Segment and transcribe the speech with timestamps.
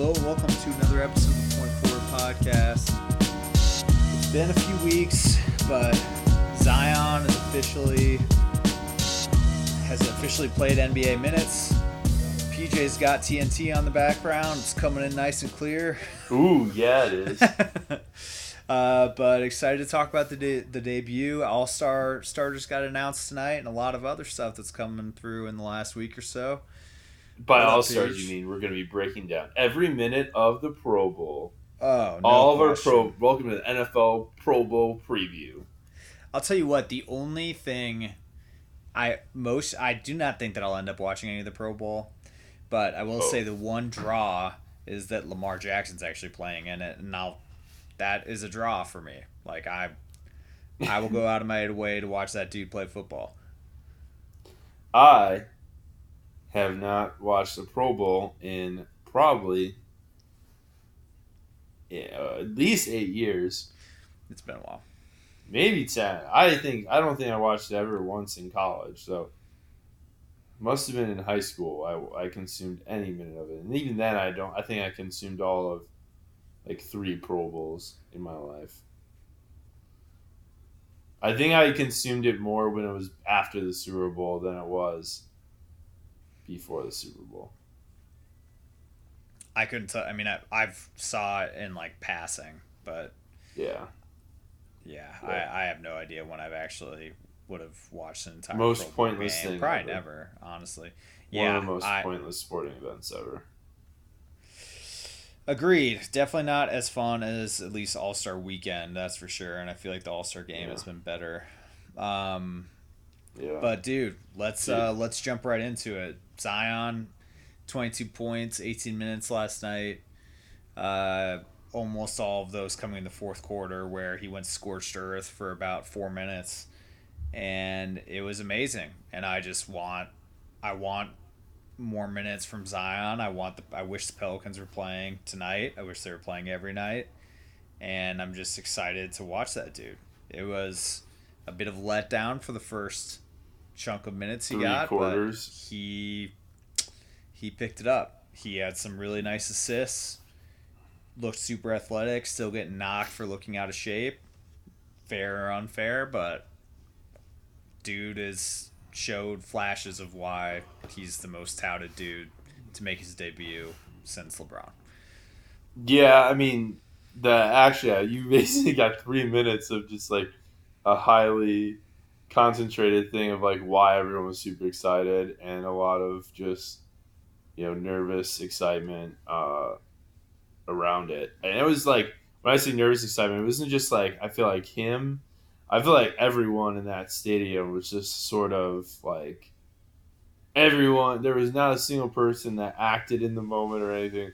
[0.00, 2.94] Hello, welcome to another episode of the Point Forward Podcast.
[4.16, 5.92] It's been a few weeks, but
[6.58, 8.18] Zion is officially
[9.88, 11.72] has officially played NBA minutes.
[12.52, 14.60] PJ's got TNT on the background.
[14.60, 15.98] It's coming in nice and clear.
[16.30, 17.42] Ooh, yeah, it is.
[18.68, 21.42] uh, but excited to talk about the de- the debut.
[21.42, 25.48] All Star starters got announced tonight, and a lot of other stuff that's coming through
[25.48, 26.60] in the last week or so.
[27.38, 30.70] By all stars, you mean we're going to be breaking down every minute of the
[30.70, 31.52] Pro Bowl.
[31.80, 33.14] Oh, no all of our pro.
[33.20, 35.62] Welcome to the NFL Pro Bowl preview.
[36.34, 38.12] I'll tell you what, the only thing
[38.94, 41.72] I most I do not think that I'll end up watching any of the Pro
[41.72, 42.10] Bowl,
[42.68, 43.30] but I will Oh.
[43.30, 44.54] say the one draw
[44.86, 47.38] is that Lamar Jackson's actually playing in it, and I'll
[47.98, 49.20] that is a draw for me.
[49.44, 49.90] Like I
[50.80, 53.36] I will go out of my way to watch that dude play football.
[54.92, 55.44] I
[56.50, 59.74] have not watched the Pro Bowl in probably
[61.90, 63.70] yeah, uh, at least eight years,
[64.30, 64.82] It's been a while.
[65.48, 66.20] maybe ten.
[66.32, 69.02] I think I don't think I watched it ever once in college.
[69.04, 69.30] So
[70.60, 71.84] must have been in high school.
[72.16, 74.54] I, I consumed any minute of it, and even then, I don't.
[74.56, 75.82] I think I consumed all of
[76.66, 78.80] like three Pro Bowls in my life.
[81.22, 84.66] I think I consumed it more when it was after the Super Bowl than it
[84.66, 85.22] was
[86.48, 87.52] before the Super Bowl.
[89.54, 90.02] I couldn't tell.
[90.04, 93.12] I mean, I, I've saw it in like passing, but
[93.54, 93.86] Yeah,
[94.84, 95.28] yeah, Yeah.
[95.50, 97.12] I, I have no idea when I've actually
[97.48, 99.52] would have watched an entire Most Pro pointless game.
[99.52, 99.92] thing Probably ever.
[99.92, 100.90] never, honestly.
[100.90, 103.42] one yeah, of the most I, pointless sporting events ever.
[105.46, 106.00] Agreed.
[106.12, 108.94] Definitely not as fun as at least All Star Weekend.
[108.94, 109.56] That's for sure.
[109.58, 110.72] And I feel like the All Star game Yeah.
[110.72, 111.46] has been better.
[111.96, 112.68] Um,
[113.38, 114.74] Yeah, but dude, let's Dude.
[114.74, 116.16] uh, let's jump right into it.
[116.40, 117.08] Zion,
[117.66, 120.00] twenty two points, eighteen minutes last night.
[120.76, 121.38] Uh,
[121.72, 125.50] almost all of those coming in the fourth quarter, where he went scorched earth for
[125.50, 126.66] about four minutes,
[127.32, 128.90] and it was amazing.
[129.12, 130.08] And I just want,
[130.62, 131.10] I want
[131.76, 133.20] more minutes from Zion.
[133.20, 133.62] I want the.
[133.76, 135.74] I wish the Pelicans were playing tonight.
[135.78, 137.06] I wish they were playing every night,
[137.80, 139.98] and I'm just excited to watch that dude.
[140.30, 141.02] It was
[141.46, 143.20] a bit of letdown for the first
[143.78, 145.46] chunk of minutes he Three got, quarters.
[145.48, 146.32] but he
[147.32, 148.24] he picked it up.
[148.32, 150.18] He had some really nice assists.
[151.20, 152.26] Looked super athletic.
[152.26, 154.18] Still getting knocked for looking out of shape.
[155.06, 156.48] Fair or unfair, but
[157.82, 162.30] dude has showed flashes of why he's the most touted dude
[162.74, 163.74] to make his debut
[164.04, 164.70] since LeBron.
[165.86, 166.80] Yeah, I mean,
[167.20, 170.28] the actually, you basically got three minutes of just like
[170.84, 171.78] a highly
[172.30, 176.80] concentrated thing of like why everyone was super excited and a lot of just
[177.56, 179.74] you know nervous excitement uh,
[180.68, 181.32] around it.
[181.42, 182.12] And it was like
[182.42, 185.22] when I say nervous excitement, it wasn't just like I feel like him.
[185.70, 189.50] I feel like everyone in that stadium was just sort of like
[190.54, 191.22] everyone.
[191.22, 194.32] There was not a single person that acted in the moment or anything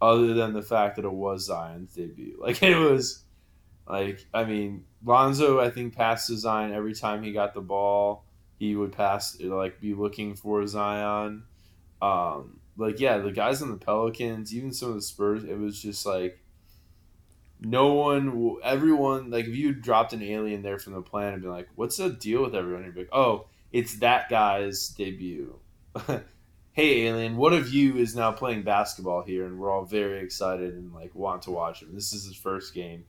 [0.00, 2.36] other than the fact that it was Zion's debut.
[2.40, 3.24] Like it was
[3.88, 8.24] like I mean, Lonzo I think passed to Zion every time he got the ball.
[8.58, 11.44] He would pass like be looking for Zion.
[12.02, 15.80] Um like yeah, the guys on the Pelicans, even some of the Spurs, it was
[15.80, 16.40] just like
[17.60, 21.48] no one, everyone, like if you dropped an alien there from the planet and be
[21.48, 25.58] like, "What's the deal with everyone?" You'd be like, "Oh, it's that guy's debut."
[26.76, 30.74] hey alien what of you is now playing basketball here and we're all very excited
[30.74, 33.06] and like want to watch him this is his first game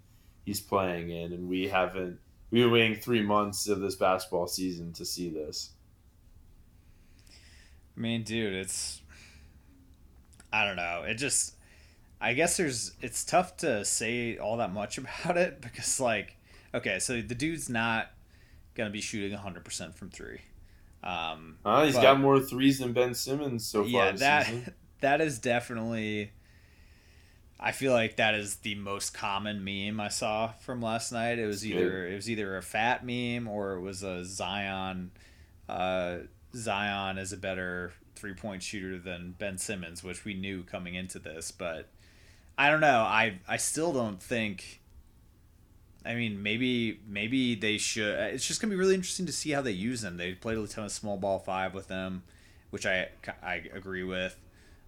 [0.48, 2.18] he's playing in and we haven't
[2.52, 5.72] we've been waiting three months of this basketball season to see this
[7.96, 9.02] I mean, dude, it's
[10.54, 11.04] I don't know.
[11.06, 11.56] It just
[12.22, 16.36] I guess there's it's tough to say all that much about it because like
[16.74, 18.12] okay, so the dude's not
[18.76, 20.40] going to be shooting 100% from 3.
[21.04, 24.74] Um uh, he's But- got more threes than ben simmons so far yeah, that season.
[25.02, 26.32] that is definitely
[27.60, 31.40] I feel like that is the most common meme I saw from last night.
[31.40, 35.12] It was either it was either a fat meme or it was a Zion
[35.68, 36.18] uh,
[36.56, 41.20] Zion is a better three point shooter than Ben Simmons, which we knew coming into
[41.20, 41.90] this, but
[42.58, 43.02] I don't know.
[43.02, 44.82] I I still don't think
[46.06, 48.18] I mean, maybe maybe they should.
[48.34, 50.18] It's just gonna be really interesting to see how they use them.
[50.18, 52.24] They played a ton of small ball five with them,
[52.70, 53.10] which I
[53.44, 54.40] I agree with.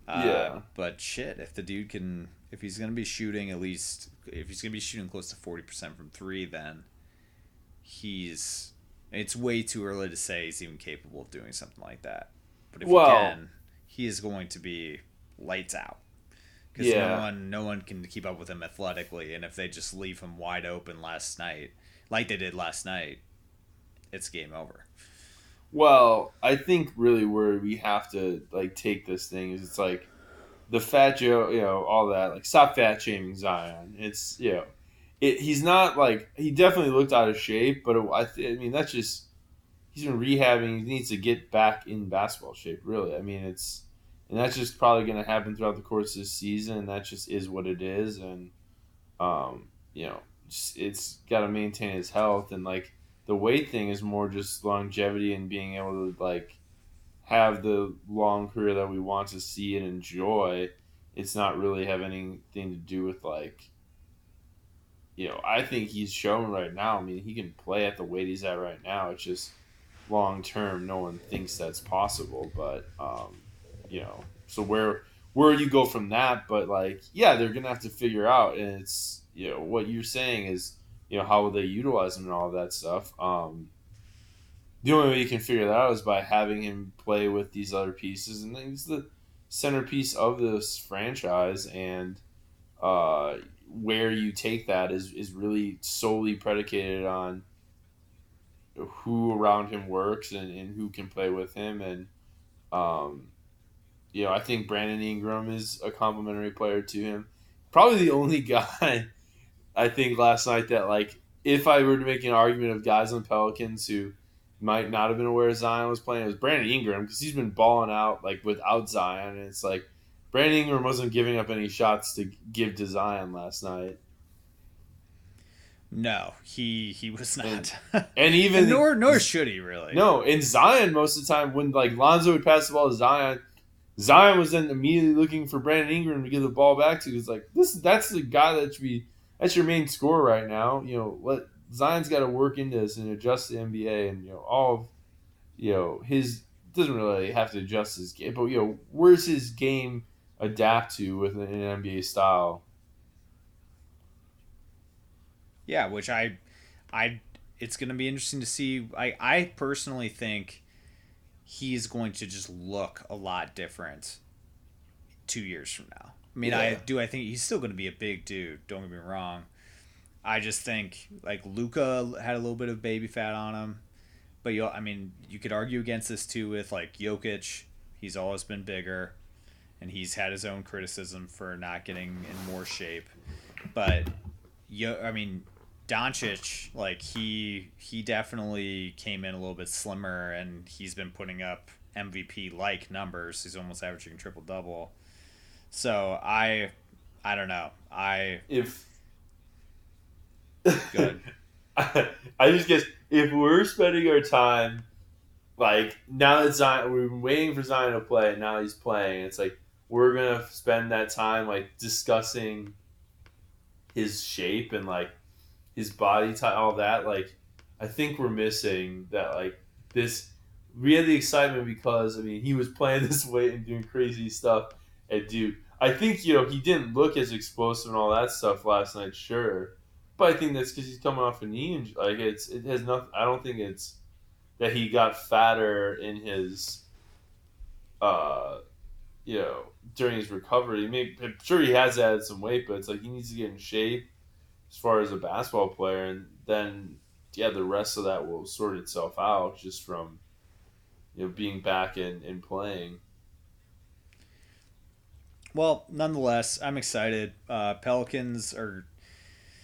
[0.09, 0.61] Uh, Yeah.
[0.75, 4.61] But shit, if the dude can, if he's gonna be shooting at least, if he's
[4.61, 6.83] gonna be shooting close to forty percent from three, then
[7.81, 8.73] he's.
[9.11, 12.29] It's way too early to say he's even capable of doing something like that.
[12.71, 13.49] But if Well- he can,
[13.87, 15.01] he is going to be
[15.37, 15.99] lights out.
[16.71, 17.07] because Yeah.
[17.15, 20.19] no one no one can keep up with him athletically, and if they just leave
[20.21, 21.71] him wide open last night,
[22.09, 23.19] like they did last night,
[24.13, 24.85] it's game over.
[25.71, 30.07] Well, I think really where we have to like take this thing is it's like
[30.69, 32.31] the fat Joe, you know, all that.
[32.31, 33.95] Like, stop fat shaming Zion.
[33.97, 34.65] It's you know,
[35.21, 38.59] it, he's not like he definitely looked out of shape, but it, I, th- I
[38.59, 39.25] mean that's just
[39.91, 40.79] he's been rehabbing.
[40.79, 42.81] He needs to get back in basketball shape.
[42.83, 43.83] Really, I mean it's
[44.29, 46.77] and that's just probably going to happen throughout the course of this season.
[46.77, 48.51] And that just is what it is, and
[49.19, 52.93] um, you know, it's got to maintain his health and like
[53.29, 56.57] the weight thing is more just longevity and being able to like
[57.25, 60.67] have the long career that we want to see and enjoy.
[61.15, 63.69] It's not really have anything to do with like
[65.15, 66.97] you know, I think he's shown right now.
[66.97, 69.11] I mean, he can play at the weight he's at right now.
[69.11, 69.51] It's just
[70.09, 72.51] long term, no one thinks that's possible.
[72.55, 73.41] But um,
[73.89, 75.03] you know, so where
[75.33, 76.47] where you go from that?
[76.47, 80.01] But like, yeah, they're gonna have to figure out, and it's you know what you're
[80.01, 80.77] saying is
[81.09, 83.11] you know how will they utilize him and all that stuff.
[83.19, 83.69] Um,
[84.83, 87.73] the only way you can figure that out is by having him play with these
[87.73, 89.07] other pieces, and he's the
[89.49, 91.65] centerpiece of this franchise.
[91.65, 92.19] And
[92.81, 97.43] uh, where you take that is is really solely predicated on
[98.75, 101.81] who around him works and, and who can play with him.
[101.81, 102.07] And
[102.71, 103.27] um,
[104.11, 107.27] you know, I think Brandon Ingram is a complimentary player to him.
[107.71, 109.07] Probably the only guy
[109.79, 113.13] I think last night that like if I were to make an argument of guys
[113.13, 114.13] on Pelicans who
[114.61, 117.51] might not have been aware Zion was playing, it was Brandon Ingram because he's been
[117.51, 119.89] balling out like without Zion, and it's like
[120.31, 123.97] Brandon Ingram wasn't giving up any shots to give to Zion last night,
[125.91, 127.73] No, he he was not.
[128.17, 129.93] and even And nor nor should he really.
[129.95, 132.95] no, and Zion most of the time when like Lonzo would pass the ball to
[132.95, 133.41] Zion.
[133.99, 137.09] Zion was then immediately looking for Brandon Ingram to give the ball back to.
[137.15, 137.73] It's like this.
[137.73, 139.05] That's the guy that should be.
[139.39, 140.81] That's your main score right now.
[140.81, 141.43] You know, let
[141.73, 144.87] Zion's got to work into this and adjust the NBA, and you know all of,
[145.57, 146.41] you know his
[146.73, 150.03] doesn't really have to adjust his game, but you know where's his game
[150.39, 152.63] adapt to with an NBA style.
[155.65, 156.39] Yeah, which I,
[156.91, 157.21] I,
[157.59, 158.87] it's going to be interesting to see.
[158.97, 160.63] I I personally think
[161.43, 164.17] he's going to just look a lot different
[165.27, 166.13] two years from now.
[166.35, 166.99] I mean, I do.
[166.99, 168.65] I think he's still going to be a big dude.
[168.67, 169.43] Don't get me wrong.
[170.23, 173.79] I just think like Luka had a little bit of baby fat on him,
[174.43, 174.67] but you.
[174.67, 177.63] I mean, you could argue against this too with like Jokic.
[177.99, 179.13] He's always been bigger,
[179.81, 183.09] and he's had his own criticism for not getting in more shape.
[183.73, 184.07] But
[184.69, 185.43] Yo, I mean,
[185.87, 191.41] Doncic, like he he definitely came in a little bit slimmer, and he's been putting
[191.41, 193.41] up MVP like numbers.
[193.43, 194.91] He's almost averaging triple double.
[195.69, 196.71] So I,
[197.23, 197.69] I don't know.
[197.91, 198.85] I If
[200.91, 201.21] Good.
[201.77, 204.83] I, I just guess if we're spending our time
[205.57, 209.25] like now that Zion, we've been waiting for Zion to play, and now he's playing.
[209.25, 212.73] It's like we're gonna spend that time like discussing
[213.93, 215.09] his shape and like
[215.75, 217.05] his body type, all that.
[217.05, 217.35] Like,
[217.79, 219.35] I think we're missing that.
[219.35, 219.59] Like
[219.93, 220.29] this,
[220.79, 224.29] we had the excitement because I mean he was playing this weight and doing crazy
[224.29, 224.69] stuff
[225.11, 225.55] at Duke.
[225.81, 229.15] I think you know he didn't look as explosive and all that stuff last night,
[229.15, 229.77] sure,
[230.17, 231.95] but I think that's because he's coming off a knee injury.
[231.97, 233.09] Like it's it has nothing.
[233.15, 233.95] I don't think it's
[234.59, 236.83] that he got fatter in his,
[238.01, 238.59] uh,
[239.23, 239.63] you know,
[239.95, 240.87] during his recovery.
[240.87, 243.51] Maybe, I'm sure he has added some weight, but it's like he needs to get
[243.51, 244.09] in shape
[244.69, 246.97] as far as a basketball player, and then
[247.33, 250.19] yeah, the rest of that will sort itself out just from
[251.15, 252.99] you know being back and, and playing.
[255.53, 257.33] Well, nonetheless, I'm excited.
[257.49, 258.85] Uh, Pelicans are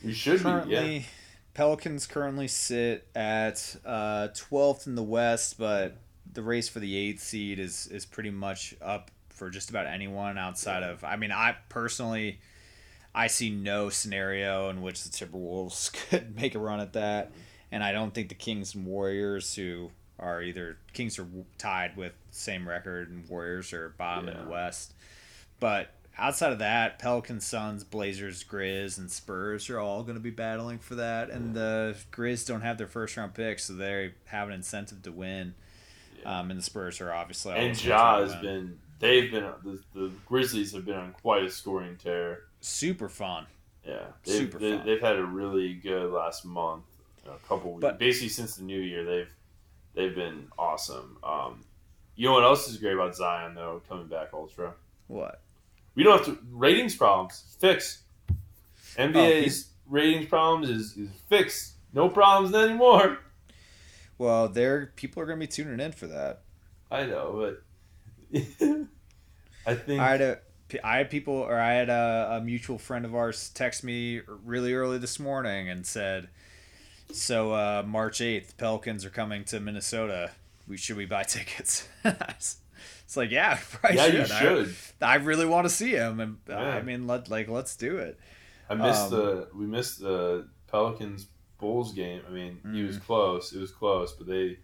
[0.03, 1.05] You should currently be,
[1.53, 5.97] Pelicans currently sit at uh, 12th in the West, but
[6.31, 10.37] the race for the eighth seed is is pretty much up for just about anyone
[10.37, 11.03] outside of.
[11.03, 12.39] I mean, I personally,
[13.13, 17.31] I see no scenario in which the Timberwolves could make a run at that,
[17.71, 21.27] and I don't think the Kings and Warriors, who are either Kings are
[21.57, 24.93] tied with same record and Warriors are bottom in the West,
[25.65, 30.29] but outside of that, Pelicans, Suns, Blazers, Grizz, and Spurs are all going to be
[30.29, 31.31] battling for that.
[31.31, 35.11] And the Grizz don't have their first round pick, so they have an incentive to
[35.11, 35.55] win.
[36.21, 36.39] Yeah.
[36.39, 38.55] Um, and the Spurs are obviously and Ja has try to win.
[38.67, 38.79] been.
[38.99, 42.41] They've been the, the Grizzlies have been on quite a scoring tear.
[42.61, 43.47] super fun.
[43.83, 44.85] Yeah, they've, Super they, fun.
[44.85, 46.85] they've had a really good last month,
[47.27, 47.81] a couple weeks.
[47.81, 49.29] But- Basically, since the new year, they've
[49.95, 51.17] they've been awesome.
[51.23, 51.61] Um,
[52.15, 54.73] you know what else is great about Zion though, coming back ultra?
[55.07, 55.41] What?
[55.95, 58.03] We don't have to ratings problems fix.
[58.97, 61.73] NBA's oh, ratings problems is, is fixed.
[61.93, 63.19] No problems anymore.
[64.17, 66.41] Well, there people are going to be tuning in for that.
[66.91, 67.57] I know,
[68.31, 68.39] but
[69.65, 70.39] I think I had a
[70.83, 74.73] I had people or I had a, a mutual friend of ours text me really
[74.73, 76.29] early this morning and said,
[77.11, 80.31] "So uh, March eighth, Pelicans are coming to Minnesota.
[80.67, 81.87] We should we buy tickets?"
[83.05, 83.59] it's like, yeah,
[83.93, 84.13] yeah, should.
[84.13, 84.75] you should.
[85.01, 86.57] I, I really want to see him, and yeah.
[86.57, 88.19] I mean, let like let's do it.
[88.69, 91.27] I missed um, the we missed the Pelicans
[91.59, 92.21] Bulls game.
[92.27, 92.75] I mean, mm.
[92.75, 93.53] he was close.
[93.53, 94.57] It was close, but they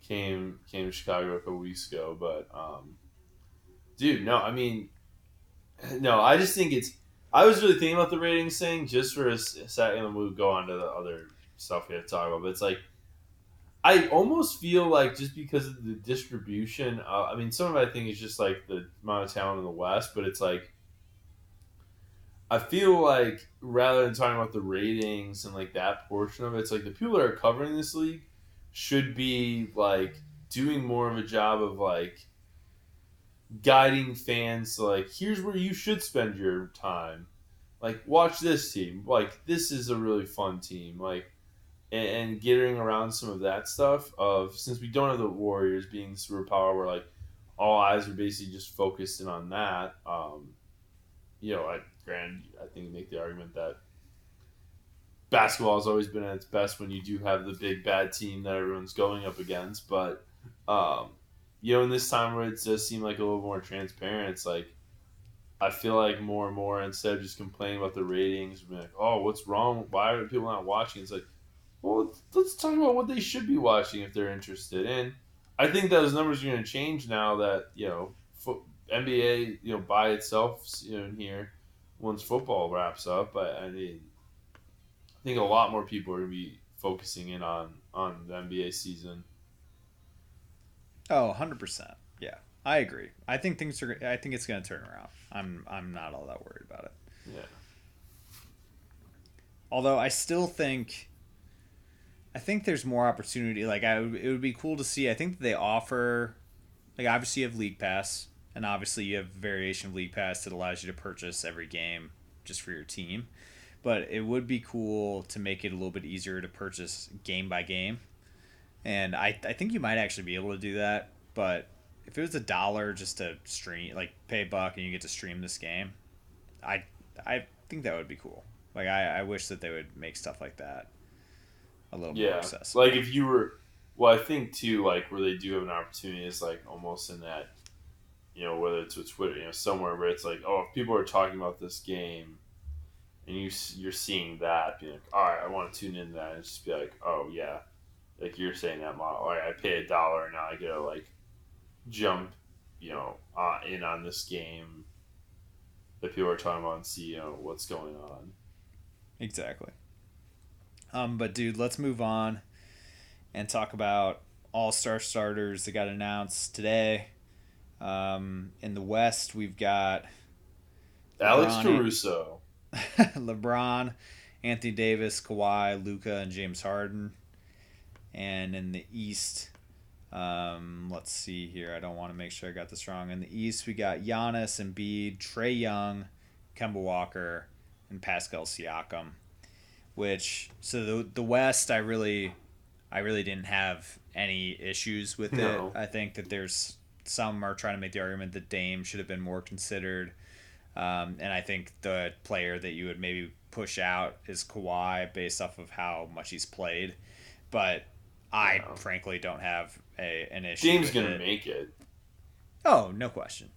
[0.00, 2.16] came came to Chicago a couple weeks ago.
[2.18, 2.96] But um,
[3.96, 4.88] dude, no, I mean,
[6.00, 6.92] no, I just think it's.
[7.32, 10.50] I was really thinking about the ratings thing just for a second, and we'll go
[10.50, 11.24] on to the other
[11.56, 12.42] stuff we have to talk about.
[12.42, 12.78] But it's like,
[13.86, 17.88] I almost feel like just because of the distribution, uh, I mean, some of it
[17.88, 20.72] I think is just like the amount of talent in the West, but it's like,
[22.50, 26.58] I feel like rather than talking about the ratings and like that portion of it,
[26.58, 28.22] it's like the people that are covering this league
[28.72, 30.16] should be like
[30.50, 32.26] doing more of a job of like
[33.62, 37.28] guiding fans to like here's where you should spend your time.
[37.80, 39.04] Like watch this team.
[39.06, 40.98] Like this is a really fun team.
[40.98, 41.30] Like
[41.92, 45.86] and, and getting around some of that stuff of since we don't have the warriors
[45.86, 47.06] being superpower where like
[47.58, 50.50] all eyes are basically just focused in on that um
[51.40, 53.76] you know i grand i think make the argument that
[55.30, 58.42] basketball has always been at its best when you do have the big bad team
[58.42, 60.24] that everyone's going up against but
[60.68, 61.10] um
[61.66, 64.46] you know, in this time where it does seem like a little more transparent, it's
[64.46, 64.68] like
[65.60, 68.92] I feel like more and more instead of just complaining about the ratings, being like,
[68.96, 69.86] "Oh, what's wrong?
[69.90, 71.24] Why are people not watching?" It's like,
[71.86, 74.86] well, let's, talk about what they should be watching if they're interested.
[74.86, 75.12] And
[75.56, 79.72] I think those numbers are going to change now that you know fo- NBA, you
[79.72, 81.52] know, by itself, you know, here
[82.00, 83.32] once football wraps up.
[83.32, 84.00] But I mean,
[84.56, 88.34] I think a lot more people are going to be focusing in on on the
[88.34, 89.22] NBA season.
[91.08, 91.94] Oh, 100%.
[92.20, 92.34] Yeah.
[92.64, 93.10] I agree.
[93.28, 95.08] I think things are I think it's going to turn around.
[95.30, 96.92] I'm I'm not all that worried about it.
[97.32, 97.42] Yeah.
[99.70, 101.08] Although I still think
[102.36, 103.66] I think there's more opportunity.
[103.66, 105.10] Like I it would be cool to see.
[105.10, 106.36] I think they offer
[106.96, 110.52] like obviously you have League Pass and obviously you have variation of League Pass that
[110.52, 112.10] allows you to purchase every game
[112.44, 113.26] just for your team.
[113.82, 117.48] But it would be cool to make it a little bit easier to purchase game
[117.48, 118.00] by game
[118.86, 121.68] and I, I think you might actually be able to do that but
[122.06, 125.00] if it was a dollar just to stream like pay a buck and you get
[125.02, 125.92] to stream this game
[126.62, 126.84] i
[127.26, 130.40] i think that would be cool like i, I wish that they would make stuff
[130.40, 130.86] like that
[131.96, 132.30] a little yeah.
[132.30, 133.54] more accessible like if you were
[133.96, 137.20] well i think too like where they do have an opportunity is like almost in
[137.20, 137.48] that
[138.34, 140.96] you know whether it's with twitter you know somewhere where it's like oh if people
[140.96, 142.38] are talking about this game
[143.26, 146.34] and you you're seeing that being like all right i want to tune in that
[146.34, 147.58] and just be like oh yeah
[148.20, 149.26] like you're saying that model.
[149.26, 151.06] Like I pay a dollar and now I get to like
[151.88, 152.32] jump,
[152.80, 154.84] you know, uh, in on this game
[156.00, 158.32] that people are talking about and see, you know, what's going on.
[159.20, 159.70] Exactly.
[160.92, 162.40] Um, but dude, let's move on
[163.34, 167.08] and talk about all star starters that got announced today.
[167.80, 170.06] Um, in the West, we've got
[171.20, 172.40] Alex LeBron, Caruso,
[172.72, 173.94] LeBron,
[174.42, 177.12] Anthony Davis, Kawhi, Luka, and James Harden.
[178.14, 179.50] And in the East,
[180.12, 181.74] um, let's see here.
[181.74, 183.10] I don't want to make sure I got this wrong.
[183.10, 186.06] In the East, we got Giannis, Embiid, Trae Young,
[186.56, 187.48] Kemba Walker,
[187.90, 189.10] and Pascal Siakam.
[189.96, 192.34] Which so the the West, I really,
[192.92, 195.72] I really didn't have any issues with no.
[195.74, 195.78] it.
[195.78, 199.08] I think that there's some are trying to make the argument that Dame should have
[199.08, 200.12] been more considered.
[200.76, 205.40] Um, and I think the player that you would maybe push out is Kawhi based
[205.40, 206.94] off of how much he's played.
[207.50, 207.84] But
[208.32, 208.76] I no.
[208.76, 210.66] frankly don't have a an issue.
[210.66, 211.18] James gonna it.
[211.18, 211.70] make it.
[212.64, 213.48] Oh, no question.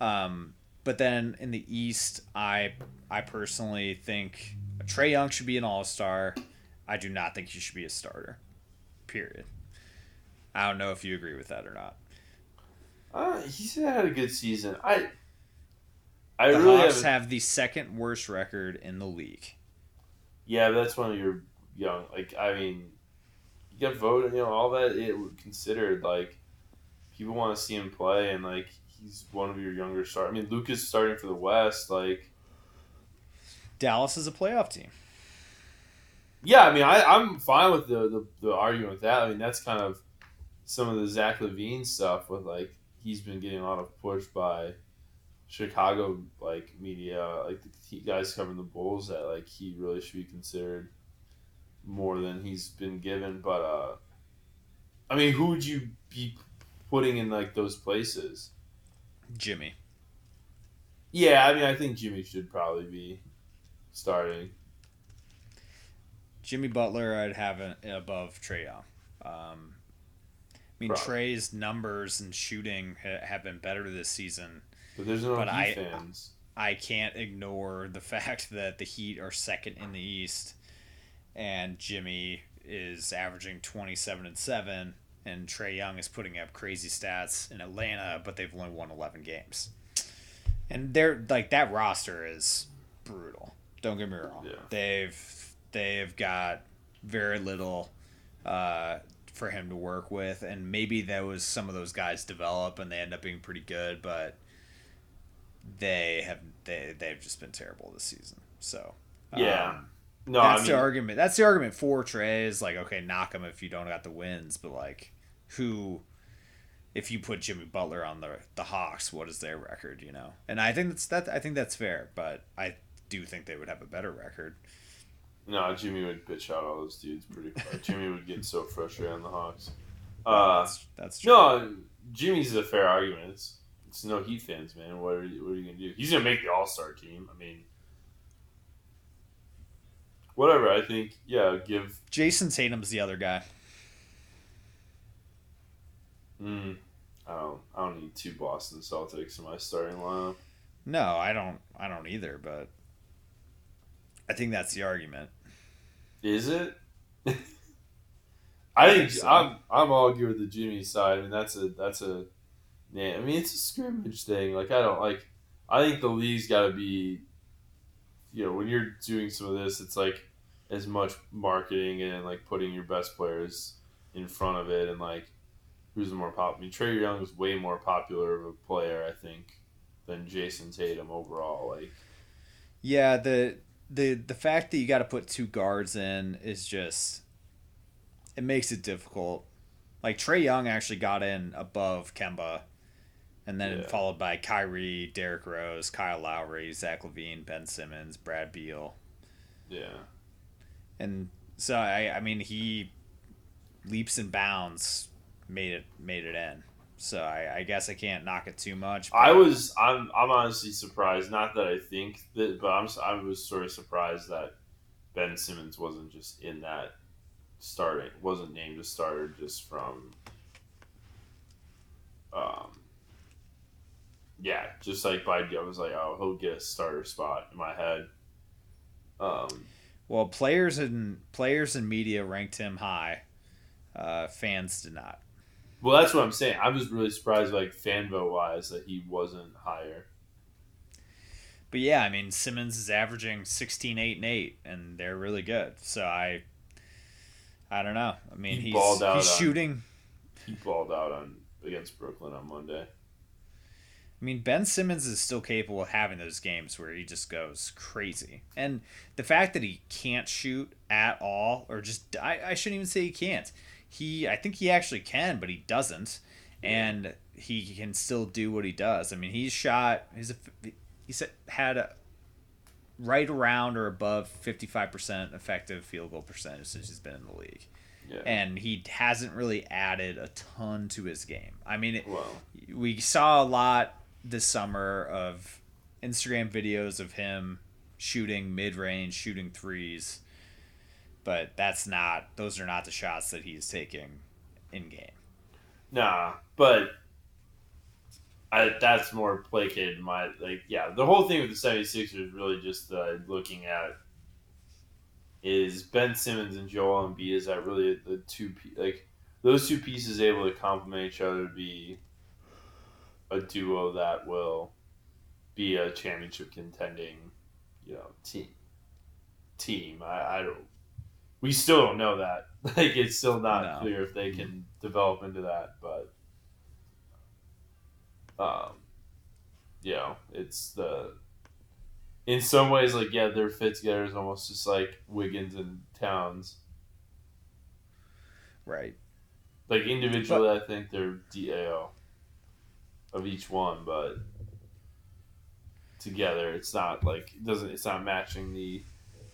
[0.00, 0.54] Um,
[0.88, 2.72] but then in the East, I
[3.10, 6.34] I personally think Trae Young should be an All Star.
[6.88, 8.38] I do not think he should be a starter.
[9.06, 9.44] Period.
[10.54, 11.96] I don't know if you agree with that or not.
[13.12, 14.76] Uh, he's had a good season.
[14.82, 15.10] I
[16.38, 19.44] I the really Hawks have the second worst record in the league.
[20.46, 21.42] Yeah, that's one of your
[21.76, 22.06] young.
[22.10, 22.92] Like I mean,
[23.70, 26.38] you get voted, you know, all that it considered, like
[27.14, 28.68] people want to see him play, and like
[29.02, 30.28] he's one of your younger stars.
[30.30, 32.30] I mean, Luka's starting for the West, like
[33.78, 34.88] Dallas is a playoff team.
[36.44, 39.22] Yeah, I mean, I, I'm fine with the, the, the argument with that.
[39.22, 40.00] I mean, that's kind of
[40.64, 44.24] some of the Zach LaVine stuff with like he's been getting a lot of push
[44.26, 44.74] by
[45.48, 50.24] Chicago like media, like the guys covering the Bulls, that like he really should be
[50.24, 50.90] considered
[51.84, 53.40] more than he's been given.
[53.40, 53.96] But uh,
[55.10, 56.36] I mean, who would you be
[56.90, 58.50] putting in like those places?
[59.36, 59.74] Jimmy.
[61.12, 63.20] Yeah, I mean, I think Jimmy should probably be
[63.92, 64.50] starting.
[66.42, 68.82] Jimmy Butler, I'd have it above Trae Young.
[69.22, 69.74] Um,
[70.54, 71.04] I mean, Probably.
[71.04, 74.62] Trae's numbers and shooting ha- have been better this season.
[74.96, 76.30] But there's no But I- fans.
[76.56, 80.54] I can't ignore the fact that the Heat are second in the East,
[81.36, 84.94] and Jimmy is averaging twenty seven and seven,
[85.28, 89.22] and Trae Young is putting up crazy stats in Atlanta, but they've only won eleven
[89.22, 89.70] games,
[90.70, 92.66] and they're like that roster is
[93.04, 93.54] brutal.
[93.82, 94.44] Don't get me wrong.
[94.44, 94.56] Yeah.
[94.70, 96.62] They've they've got
[97.02, 97.90] very little
[98.44, 98.98] uh,
[99.32, 102.98] for him to work with, and maybe those some of those guys develop and they
[102.98, 104.36] end up being pretty good, but
[105.78, 108.40] they have they they've just been terrible this season.
[108.60, 108.94] So
[109.36, 109.70] Yeah.
[109.70, 109.86] um,
[110.26, 111.16] No, that's I the argument.
[111.16, 114.10] That's the argument for Trae is like okay, knock him if you don't got the
[114.10, 115.12] wins, but like
[115.56, 116.00] who.
[116.94, 120.02] If you put Jimmy Butler on the the Hawks, what is their record?
[120.04, 121.28] You know, and I think that's that.
[121.28, 122.74] I think that's fair, but I
[123.08, 124.56] do think they would have a better record.
[125.46, 127.82] no, Jimmy would bitch out all those dudes pretty quick.
[127.82, 129.70] Jimmy would get so frustrated on the Hawks.
[130.26, 131.32] Uh, that's that's true.
[131.32, 131.74] no,
[132.12, 133.30] Jimmy's a fair argument.
[133.30, 135.00] It's, it's no Heat fans, man.
[135.00, 135.92] What are you, what are you gonna do?
[135.96, 137.28] He's gonna make the All Star team.
[137.34, 137.60] I mean,
[140.34, 140.68] whatever.
[140.70, 141.58] I think yeah.
[141.66, 143.42] Give Jayson Tatum's the other guy.
[146.42, 146.76] Mm,
[147.26, 150.36] I don't I don't need two Boston Celtics in my starting lineup.
[150.86, 151.58] No, I don't.
[151.78, 152.40] I don't either.
[152.42, 152.68] But
[154.28, 155.30] I think that's the argument.
[156.22, 156.74] Is it?
[158.76, 159.28] I think so.
[159.28, 161.18] I'm I'm all good with the Jimmy side.
[161.18, 162.24] I mean that's a that's a
[162.92, 163.16] yeah.
[163.16, 164.54] I mean it's a scrimmage thing.
[164.54, 165.26] Like I don't like.
[165.68, 167.20] I think the league's got to be.
[168.32, 170.22] You know, when you're doing some of this, it's like
[170.70, 173.74] as much marketing and like putting your best players
[174.14, 175.30] in front of it and like
[175.98, 176.56] who's the more pop.
[176.58, 179.60] I mean, Trae Young is way more popular of a player, I think,
[180.06, 181.68] than Jayson Tatum overall.
[181.70, 181.92] Like,
[182.82, 183.58] Yeah, the
[183.90, 187.22] the the fact that you got to put two guards in is just
[188.36, 189.46] it makes it difficult.
[190.02, 192.62] Like Trae Young actually got in above Kemba,
[193.46, 193.86] and then Yeah.
[193.88, 198.96] followed by Kyrie, Derrick Rose, Kyle Lowry, Zach LaVine, Ben Simmons, Brad Beal,
[199.68, 200.04] yeah,
[201.00, 202.92] and so I I mean he
[203.84, 205.07] leaps and bounds
[205.48, 206.62] made it made it in.
[206.96, 209.10] So I, I guess I can't knock it too much.
[209.12, 211.30] I was I'm I'm honestly surprised.
[211.30, 214.54] Not that I think that, but I'm I was sort of surprised that
[215.14, 216.92] Ben Simmons wasn't just in that
[217.60, 220.12] starting wasn't named a starter just from
[222.32, 222.78] um
[224.40, 227.74] yeah just like by I was like oh he'll get a starter spot in my
[227.74, 228.06] head
[229.18, 229.48] um
[230.08, 233.22] Well, players and players and media ranked him high.
[233.94, 235.20] Uh, fans did not.
[235.82, 239.04] Well that's what I'm saying I was really surprised like fan vote wise that he
[239.08, 240.06] wasn't higher
[241.70, 245.74] But yeah, I mean Simmons is averaging 16 8 and 8 and they're really good.
[245.82, 246.42] So I
[247.70, 248.14] I don't know.
[248.32, 249.82] I mean, He he's he's on- shooting
[250.46, 252.86] he balled out on against Brooklyn on Monday
[254.20, 257.70] I mean, Ben Simmons is still capable of having those games where he just goes
[257.76, 258.42] crazy.
[258.56, 258.80] And
[259.14, 263.02] the fact that he can't shoot at all, or just, I, I shouldn't even say
[263.02, 263.52] he can't.
[263.88, 266.20] He, I think he actually can, but he doesn't.
[266.62, 269.12] And he can still do what he does.
[269.12, 270.34] I mean, he's shot, he's a,
[271.06, 271.94] he's had a
[272.98, 277.66] right around or above 55% effective field goal percentage since he's been in the league.
[278.08, 281.58] yeah And he hasn't really added a ton to his game.
[281.64, 282.06] I mean, it,
[282.74, 285.60] we saw a lot this summer of
[286.02, 287.60] Instagram videos of him
[287.96, 290.20] shooting mid range, shooting threes,
[291.28, 294.20] but that's not; those are not the shots that he's taking
[294.72, 295.10] in game.
[295.92, 296.92] Nah, but
[298.50, 300.00] I, that's more placated.
[300.00, 303.98] My like, yeah, the whole thing with the 76ers really just uh, looking at
[305.42, 307.36] is Ben Simmons and Joel Embiid.
[307.36, 309.06] Is that really the two like
[309.42, 311.98] those two pieces able to complement each other to be
[313.30, 314.72] a duo that will
[315.54, 317.16] be a championship contending,
[317.86, 318.48] you know, team.
[319.58, 320.02] Team.
[320.02, 320.56] I, I don't.
[321.40, 322.46] We still don't know that.
[322.76, 323.78] Like it's still not No.
[323.80, 326.12] clear if they can develop into that, but
[328.38, 328.72] um,
[329.82, 331.12] you know, it's the
[332.26, 336.56] in some ways like yeah, their fit together is almost just like Wiggins and Towns.
[338.66, 338.96] Right.
[339.68, 341.90] Like individually, I think they're DAO
[343.12, 344.16] of each one, but
[346.00, 346.52] together.
[346.52, 347.70] It's not like it doesn't.
[347.70, 348.82] It's not matching the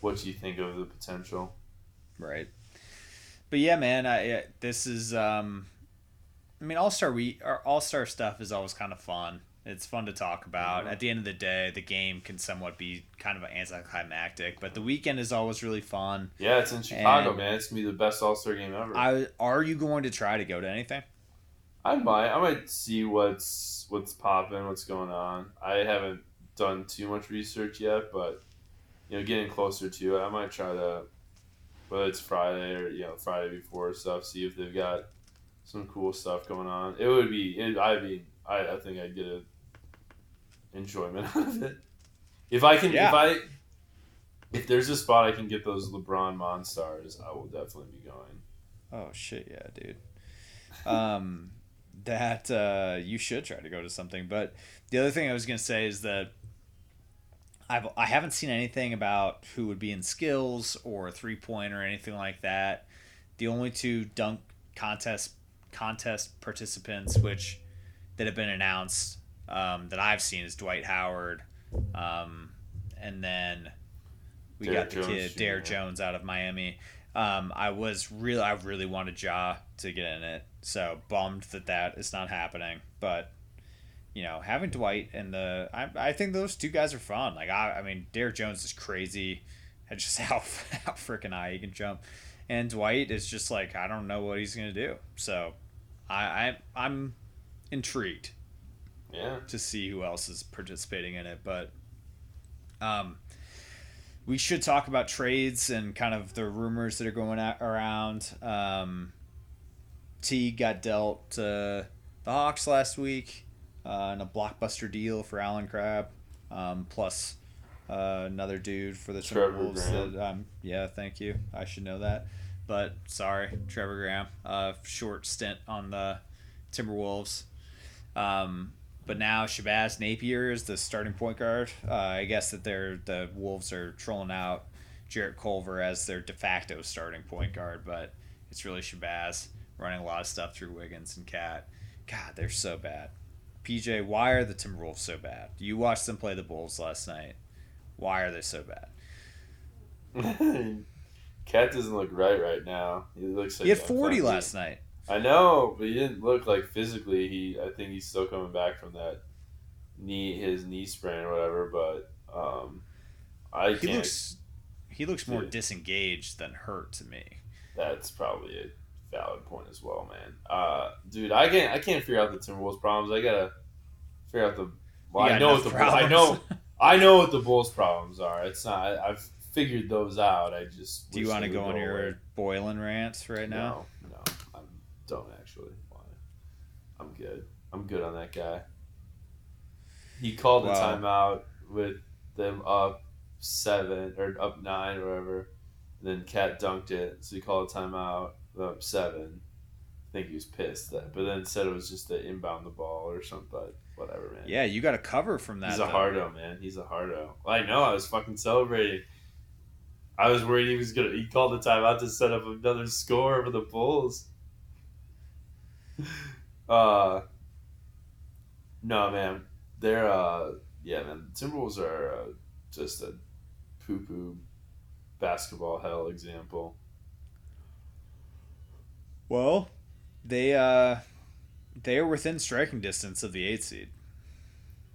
[0.01, 1.55] what you think of the potential.
[2.19, 2.47] Right.
[3.49, 5.67] But yeah, man, I this is um
[6.61, 9.41] I mean, All Star we or All Star stuff is always kind of fun.
[9.67, 10.85] It's fun to talk about.
[10.85, 10.91] Mhm.
[10.91, 14.75] At the end of the day, the game can somewhat be kind of anticlimactic, but
[14.75, 16.29] the weekend is always really fun.
[16.37, 17.53] Yeah, it's in Chicago, And- man.
[17.55, 18.95] It's gonna be the best All Star game ever.
[18.95, 21.01] I are you going to try to go to anything?
[21.83, 25.51] I might, I might see what's what's popping, what's going on.
[25.63, 26.21] I haven't
[26.55, 28.41] done too much research yet, but
[29.09, 31.03] you know, getting closer to it, I might try to,
[31.89, 35.05] whether it's Friday or you know Friday before stuff, see if they've got
[35.63, 36.95] some cool stuff going on.
[36.99, 39.41] It would be, it, I mean, I, I think I'd get a
[40.73, 41.77] enjoyment out of it.
[42.49, 43.07] If I can, Yeah.
[43.09, 43.37] if I,
[44.53, 48.41] if there's a spot I can get those LeBron Monstars, I will definitely be going.
[48.91, 49.97] Oh shit, yeah, dude.
[50.85, 51.51] Um,
[52.05, 54.27] that uh, you should try to go to something.
[54.27, 54.53] But
[54.91, 56.31] the other thing I was gonna say is that
[57.69, 61.81] I've I haven't seen anything about who would be in skills or three point or
[61.81, 62.85] anything like that.
[63.37, 64.39] The only two dunk
[64.75, 65.31] contest
[65.71, 67.59] contest participants which
[68.17, 69.17] that have been announced
[69.49, 71.41] um, that I've seen is Dwight Howard,
[71.93, 72.49] um,
[73.01, 73.71] and then
[74.59, 76.79] we Derrick got the Jones kid Dare Derrick Jones out of Miami.
[77.15, 81.67] Um, I was really, I really wanted Ja to get in it, so bummed that
[81.67, 82.79] that is not happening.
[82.99, 83.31] But
[84.15, 87.35] you know, having Dwight and the, I, I think those two guys are fun.
[87.35, 89.43] Like I, I mean, Derrick Jones is crazy,
[89.91, 90.39] and just how
[90.85, 92.01] how freaking high he can jump,
[92.49, 94.95] and Dwight is just like I don't know what he's gonna do.
[95.17, 95.53] So,
[96.09, 97.13] I, I I'm
[97.71, 98.31] intrigued
[99.13, 99.39] Yeah.
[99.47, 101.39] to see who else is participating in it.
[101.43, 101.71] But
[102.81, 103.17] um,
[104.25, 108.33] we should talk about trades and kind of the rumors that are going out around.
[108.41, 109.11] Um,
[110.21, 111.85] Teague got dealt to
[112.23, 113.44] the Hawks last week
[113.85, 116.07] uh, in a blockbuster deal for Allen Crabbe,
[116.51, 117.35] um, plus
[117.89, 119.89] uh, another dude for the Trevor Timberwolves.
[119.89, 120.13] Graham.
[120.13, 121.35] That, um, yeah, thank you.
[121.53, 122.27] I should know that.
[122.67, 124.27] But sorry, Trevor Graham.
[124.43, 126.19] Uh, short stint on the
[126.71, 127.43] Timberwolves.
[128.15, 128.73] Um,
[129.05, 131.71] but now Shabazz Napier is the starting point guard.
[131.87, 134.63] Uh, I guess that they're the Wolves are trolling out
[135.09, 138.13] Jarrett Culver as their de facto starting point guard, but
[138.49, 141.67] it's really Shabazz running a lot of stuff through Wiggins and Cat.
[142.07, 143.09] God, they're so bad.
[143.65, 145.49] PJ, why are the Timberwolves so bad?
[145.57, 147.33] You watched them play the Bulls last night.
[147.97, 148.87] Why are they so bad?
[151.45, 153.05] Cat doesn't look right right now.
[153.19, 154.79] He looks like He had 40 fucking- last night.
[155.07, 157.27] I know, but he didn't look like physically.
[157.27, 159.19] He, I think he's still coming back from that
[159.99, 161.69] knee, his knee sprain or whatever.
[161.71, 162.81] But um,
[163.53, 163.97] I He can't.
[163.97, 164.37] looks
[164.89, 167.23] he looks more disengaged than hurt to me.
[167.77, 168.67] That's probably a
[169.15, 170.33] valid point as well, man.
[170.49, 171.71] Uh, dude, I can't.
[171.73, 173.11] I can't figure out the Timberwolves' problems.
[173.11, 173.51] I gotta
[174.31, 174.71] figure out the.
[175.11, 176.25] Well, I know what the Bulls, I know.
[176.35, 176.41] problems.
[176.81, 178.43] I know what the Bulls' problems are.
[178.45, 178.85] It's not.
[178.97, 179.21] I, I've
[179.53, 180.53] figured those out.
[180.53, 181.11] I just.
[181.11, 182.15] Do you want to go on your away.
[182.35, 183.85] boiling rants right now?
[184.03, 184.59] No, no, I
[185.07, 185.71] don't actually.
[185.89, 186.01] Why?
[186.99, 187.45] I'm good.
[187.71, 188.61] I'm good on that guy.
[190.21, 190.73] He called Wow.
[190.73, 191.97] the timeout with
[192.35, 193.01] them up
[193.39, 195.49] seven or up nine or whatever.
[195.99, 198.31] And then Cat dunked it, so he called a timeout
[198.79, 199.41] seven.
[200.09, 202.69] I think he was pissed that, but then said it was just to inbound the
[202.69, 203.47] ball or something.
[203.51, 204.43] But whatever, man.
[204.47, 205.71] Yeah, you got to cover from that.
[205.71, 205.87] He's a though.
[205.87, 206.57] hardo, man.
[206.61, 207.35] He's a hardo.
[207.45, 207.83] I know.
[207.83, 209.01] I was fucking celebrating.
[210.17, 211.11] I was worried he was gonna.
[211.11, 214.27] He called the timeout to set up another score for the Bulls.
[216.67, 217.21] Uh,
[218.81, 219.43] no, man.
[219.79, 221.27] They're uh, yeah, man.
[221.35, 222.25] Timberwolves are uh,
[222.71, 223.13] just a
[223.85, 224.37] poo poo
[225.19, 226.75] basketball hell example.
[229.27, 229.69] Well,
[230.23, 230.97] they uh,
[231.83, 233.89] they are within striking distance of the eight seed.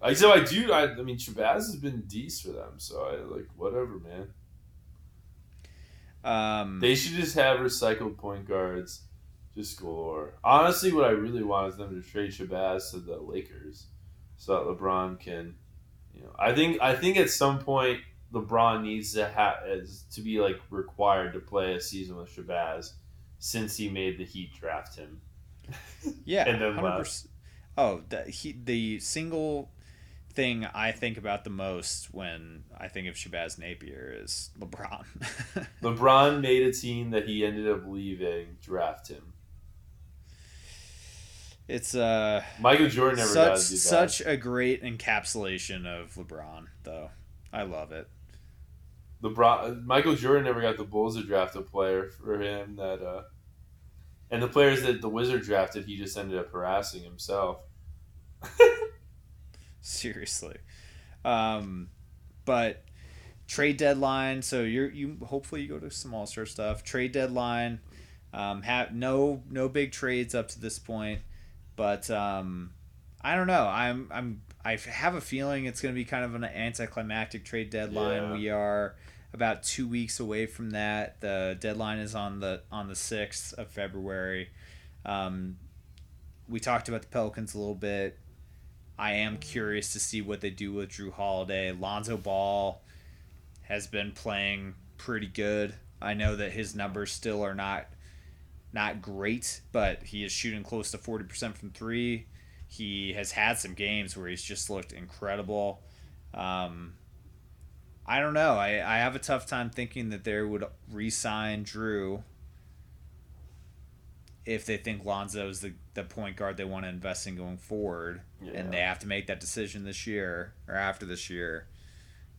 [0.02, 0.72] I so I do.
[0.72, 4.28] I, I mean, Shabazz has been decent for them, so I like whatever, man.
[6.22, 9.02] Um, They should just have recycled point guards,
[9.54, 10.34] just galore.
[10.44, 13.86] Honestly, what I really want is them to trade Shabazz to the Lakers,
[14.36, 15.56] so that LeBron can,
[16.14, 18.00] you know, I think I think at some point
[18.32, 19.56] LeBron needs to have
[20.12, 22.92] to be like required to play a season with Shabazz,
[23.40, 25.20] since he made the Heat draft him.
[26.24, 27.26] yeah, and then 100%.
[27.76, 29.70] Oh, the, he, the single
[30.32, 35.04] thing I think about the most when I think of Shabazz Napier is LeBron.
[35.82, 39.32] LeBron made a team that he ended up leaving draft him.
[41.66, 43.80] it's uh Michael Jordan never such to do that.
[43.80, 47.10] such a great encapsulation of LeBron, though.
[47.52, 48.08] I love it.
[49.22, 53.22] LeBron, Michael Jordan never got the Bulls to draft a player for him that, uh,
[54.30, 57.58] and the players that the Wizard drafted, he just ended up harassing himself.
[59.80, 60.56] Seriously.
[61.24, 61.90] Um,
[62.44, 62.84] but
[63.46, 64.42] trade deadline.
[64.42, 66.82] So you're you hopefully you go to some All Star stuff.
[66.84, 67.80] Trade deadline.
[68.32, 71.20] Um, have no no big trades up to this point,
[71.74, 72.70] but um,
[73.20, 73.66] I don't know.
[73.66, 77.70] I'm I'm I have a feeling it's going to be kind of an anticlimactic trade
[77.70, 78.22] deadline.
[78.22, 78.32] Yeah.
[78.32, 78.94] We are
[79.32, 81.20] about two weeks away from that.
[81.20, 84.50] The deadline is on the on the sixth of February.
[85.04, 85.56] Um,
[86.48, 88.18] we talked about the Pelicans a little bit.
[88.98, 91.72] I am curious to see what they do with Jrue Holiday.
[91.72, 92.82] Lonzo Ball
[93.62, 95.74] has been playing pretty good.
[96.02, 97.86] I know that his numbers still are not
[98.72, 102.26] not great, but he is shooting close to 40% from 3.
[102.68, 105.82] He has had some games where he's just looked incredible.
[106.32, 106.92] Um,
[108.06, 108.54] I don't know.
[108.54, 112.22] I, I have a tough time thinking that they would re sign Jrue
[114.46, 117.58] if they think Lonzo is the, the point guard they want to invest in going
[117.58, 118.22] forward.
[118.42, 118.52] Yeah.
[118.54, 121.66] And they have to make that decision this year or after this year.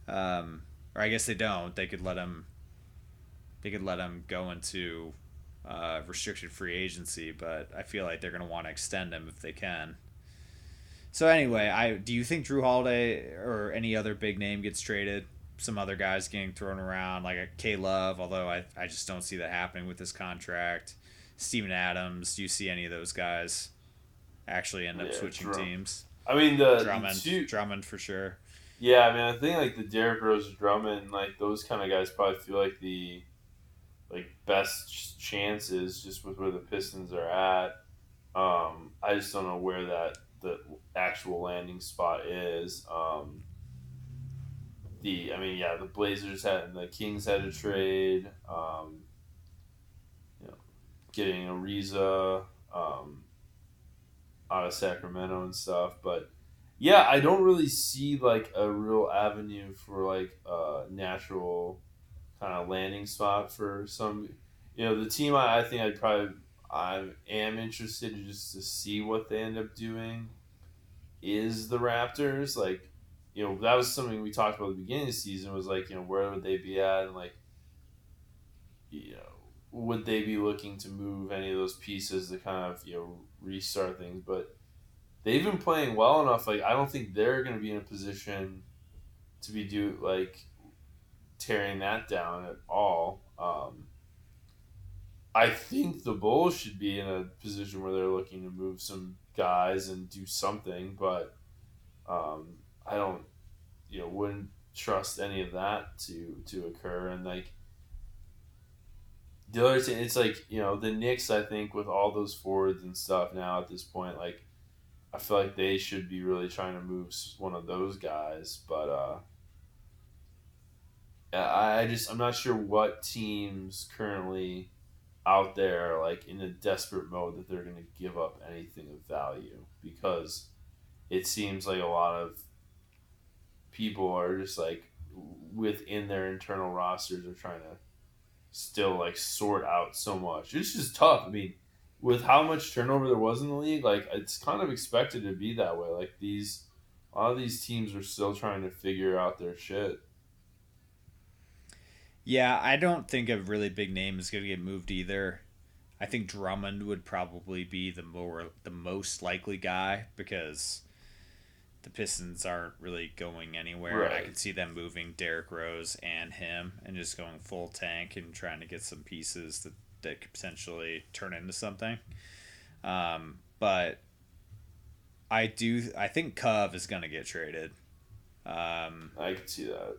[0.08, 0.64] Um,
[0.96, 1.76] or I guess they don't.
[1.76, 2.46] They could let him.
[3.62, 5.14] They could let him go into
[5.66, 9.28] uh, restricted free agency, but I feel like they're going to want to extend him
[9.30, 9.96] if they can.
[11.12, 15.26] So anyway, I do you think Jrue Holiday or any other big name gets traded?
[15.62, 19.22] Some other guys getting thrown around, like a K Love, although I, I just don't
[19.22, 20.96] see that happening with this contract.
[21.38, 23.70] Steven Adams, do you see any of those guys
[24.48, 26.06] actually end up Yeah, switching Drum- teams?
[26.26, 28.38] I mean the, the Drummond, two, Drummond for sure.
[28.80, 32.10] Yeah, I mean, I think like the Derrick Rose, Drummond, like those kind of guys
[32.10, 33.22] probably feel like the
[34.10, 37.76] like best ch- chances just with where the Pistons are at.
[38.34, 40.60] Um, I just don't know where that the
[40.96, 42.84] actual landing spot is.
[42.92, 43.44] Um,
[45.02, 48.30] the I mean, yeah, the Blazers had the Kings had a trade.
[48.48, 49.04] Um,
[50.40, 50.58] you know,
[51.12, 53.24] getting Ariza um,
[54.50, 56.30] out of Sacramento and stuff, but
[56.78, 61.80] yeah, I don't really see like a real avenue for like a natural
[62.40, 64.30] kind of landing spot for some.
[64.76, 66.36] You know, the team I, I think I'd probably
[66.72, 70.30] I am interested just to see what they end up doing
[71.22, 72.56] is the Raptors.
[72.56, 72.90] Like,
[73.34, 75.68] you know, that was something we talked about at the beginning of the season was
[75.68, 77.34] like, you know, where would they be at and like,
[78.90, 79.32] you know,
[79.72, 83.18] would they be looking to move any of those pieces to kind of you know
[83.42, 84.22] restart things?
[84.26, 84.56] But
[85.24, 86.46] they've been playing well enough.
[86.48, 88.64] Like I don't think they're going to be in a position
[89.44, 90.46] to be do like
[91.40, 93.22] tearing that down at all.
[93.40, 93.86] Um,
[95.34, 99.16] I think the Bulls should be in a position where they're looking to move some
[99.36, 101.36] guys and do something, but
[102.08, 102.50] um,
[102.86, 103.24] I don't,
[103.90, 107.10] you know, wouldn't trust any of that to to occur.
[107.10, 107.54] And like
[109.52, 111.30] the other thing, it's like you know the Knicks.
[111.30, 114.46] I think with all those forwards and stuff now at this point, like
[115.14, 118.90] I feel like they should be really trying to move one of those guys, but
[118.90, 119.18] uh,
[121.34, 124.70] I I just I'm not sure what teams currently
[125.26, 129.08] out there like in a desperate mode that they're going to give up anything of
[129.08, 130.48] value because
[131.12, 132.42] it seems like a lot of
[133.72, 134.84] people are just like
[135.56, 137.78] within their internal rosters are trying to
[138.52, 140.54] still like sort out so much.
[140.54, 141.24] It's just tough.
[141.28, 141.54] I mean,
[142.02, 145.34] with how much turnover there was in the league, like it's kind of expected to
[145.34, 145.90] be that way.
[145.90, 146.64] Like these,
[147.14, 150.00] a lot of these teams are still trying to figure out their shit.
[152.24, 155.42] Yeah, I don't think a really big name is going to get moved either.
[156.00, 160.82] I think Drummond would probably be the more the most likely guy because
[161.84, 164.04] the Pistons aren't really going anywhere.
[164.04, 164.26] And I Right.
[164.26, 168.60] could see them moving Derrick Rose and him and just going full tank and trying
[168.60, 171.98] to get some pieces that, that could potentially turn into something.
[172.84, 174.00] Um, but
[175.30, 177.72] I do I think Cove is going to get traded.
[178.46, 179.98] Um, I can see that.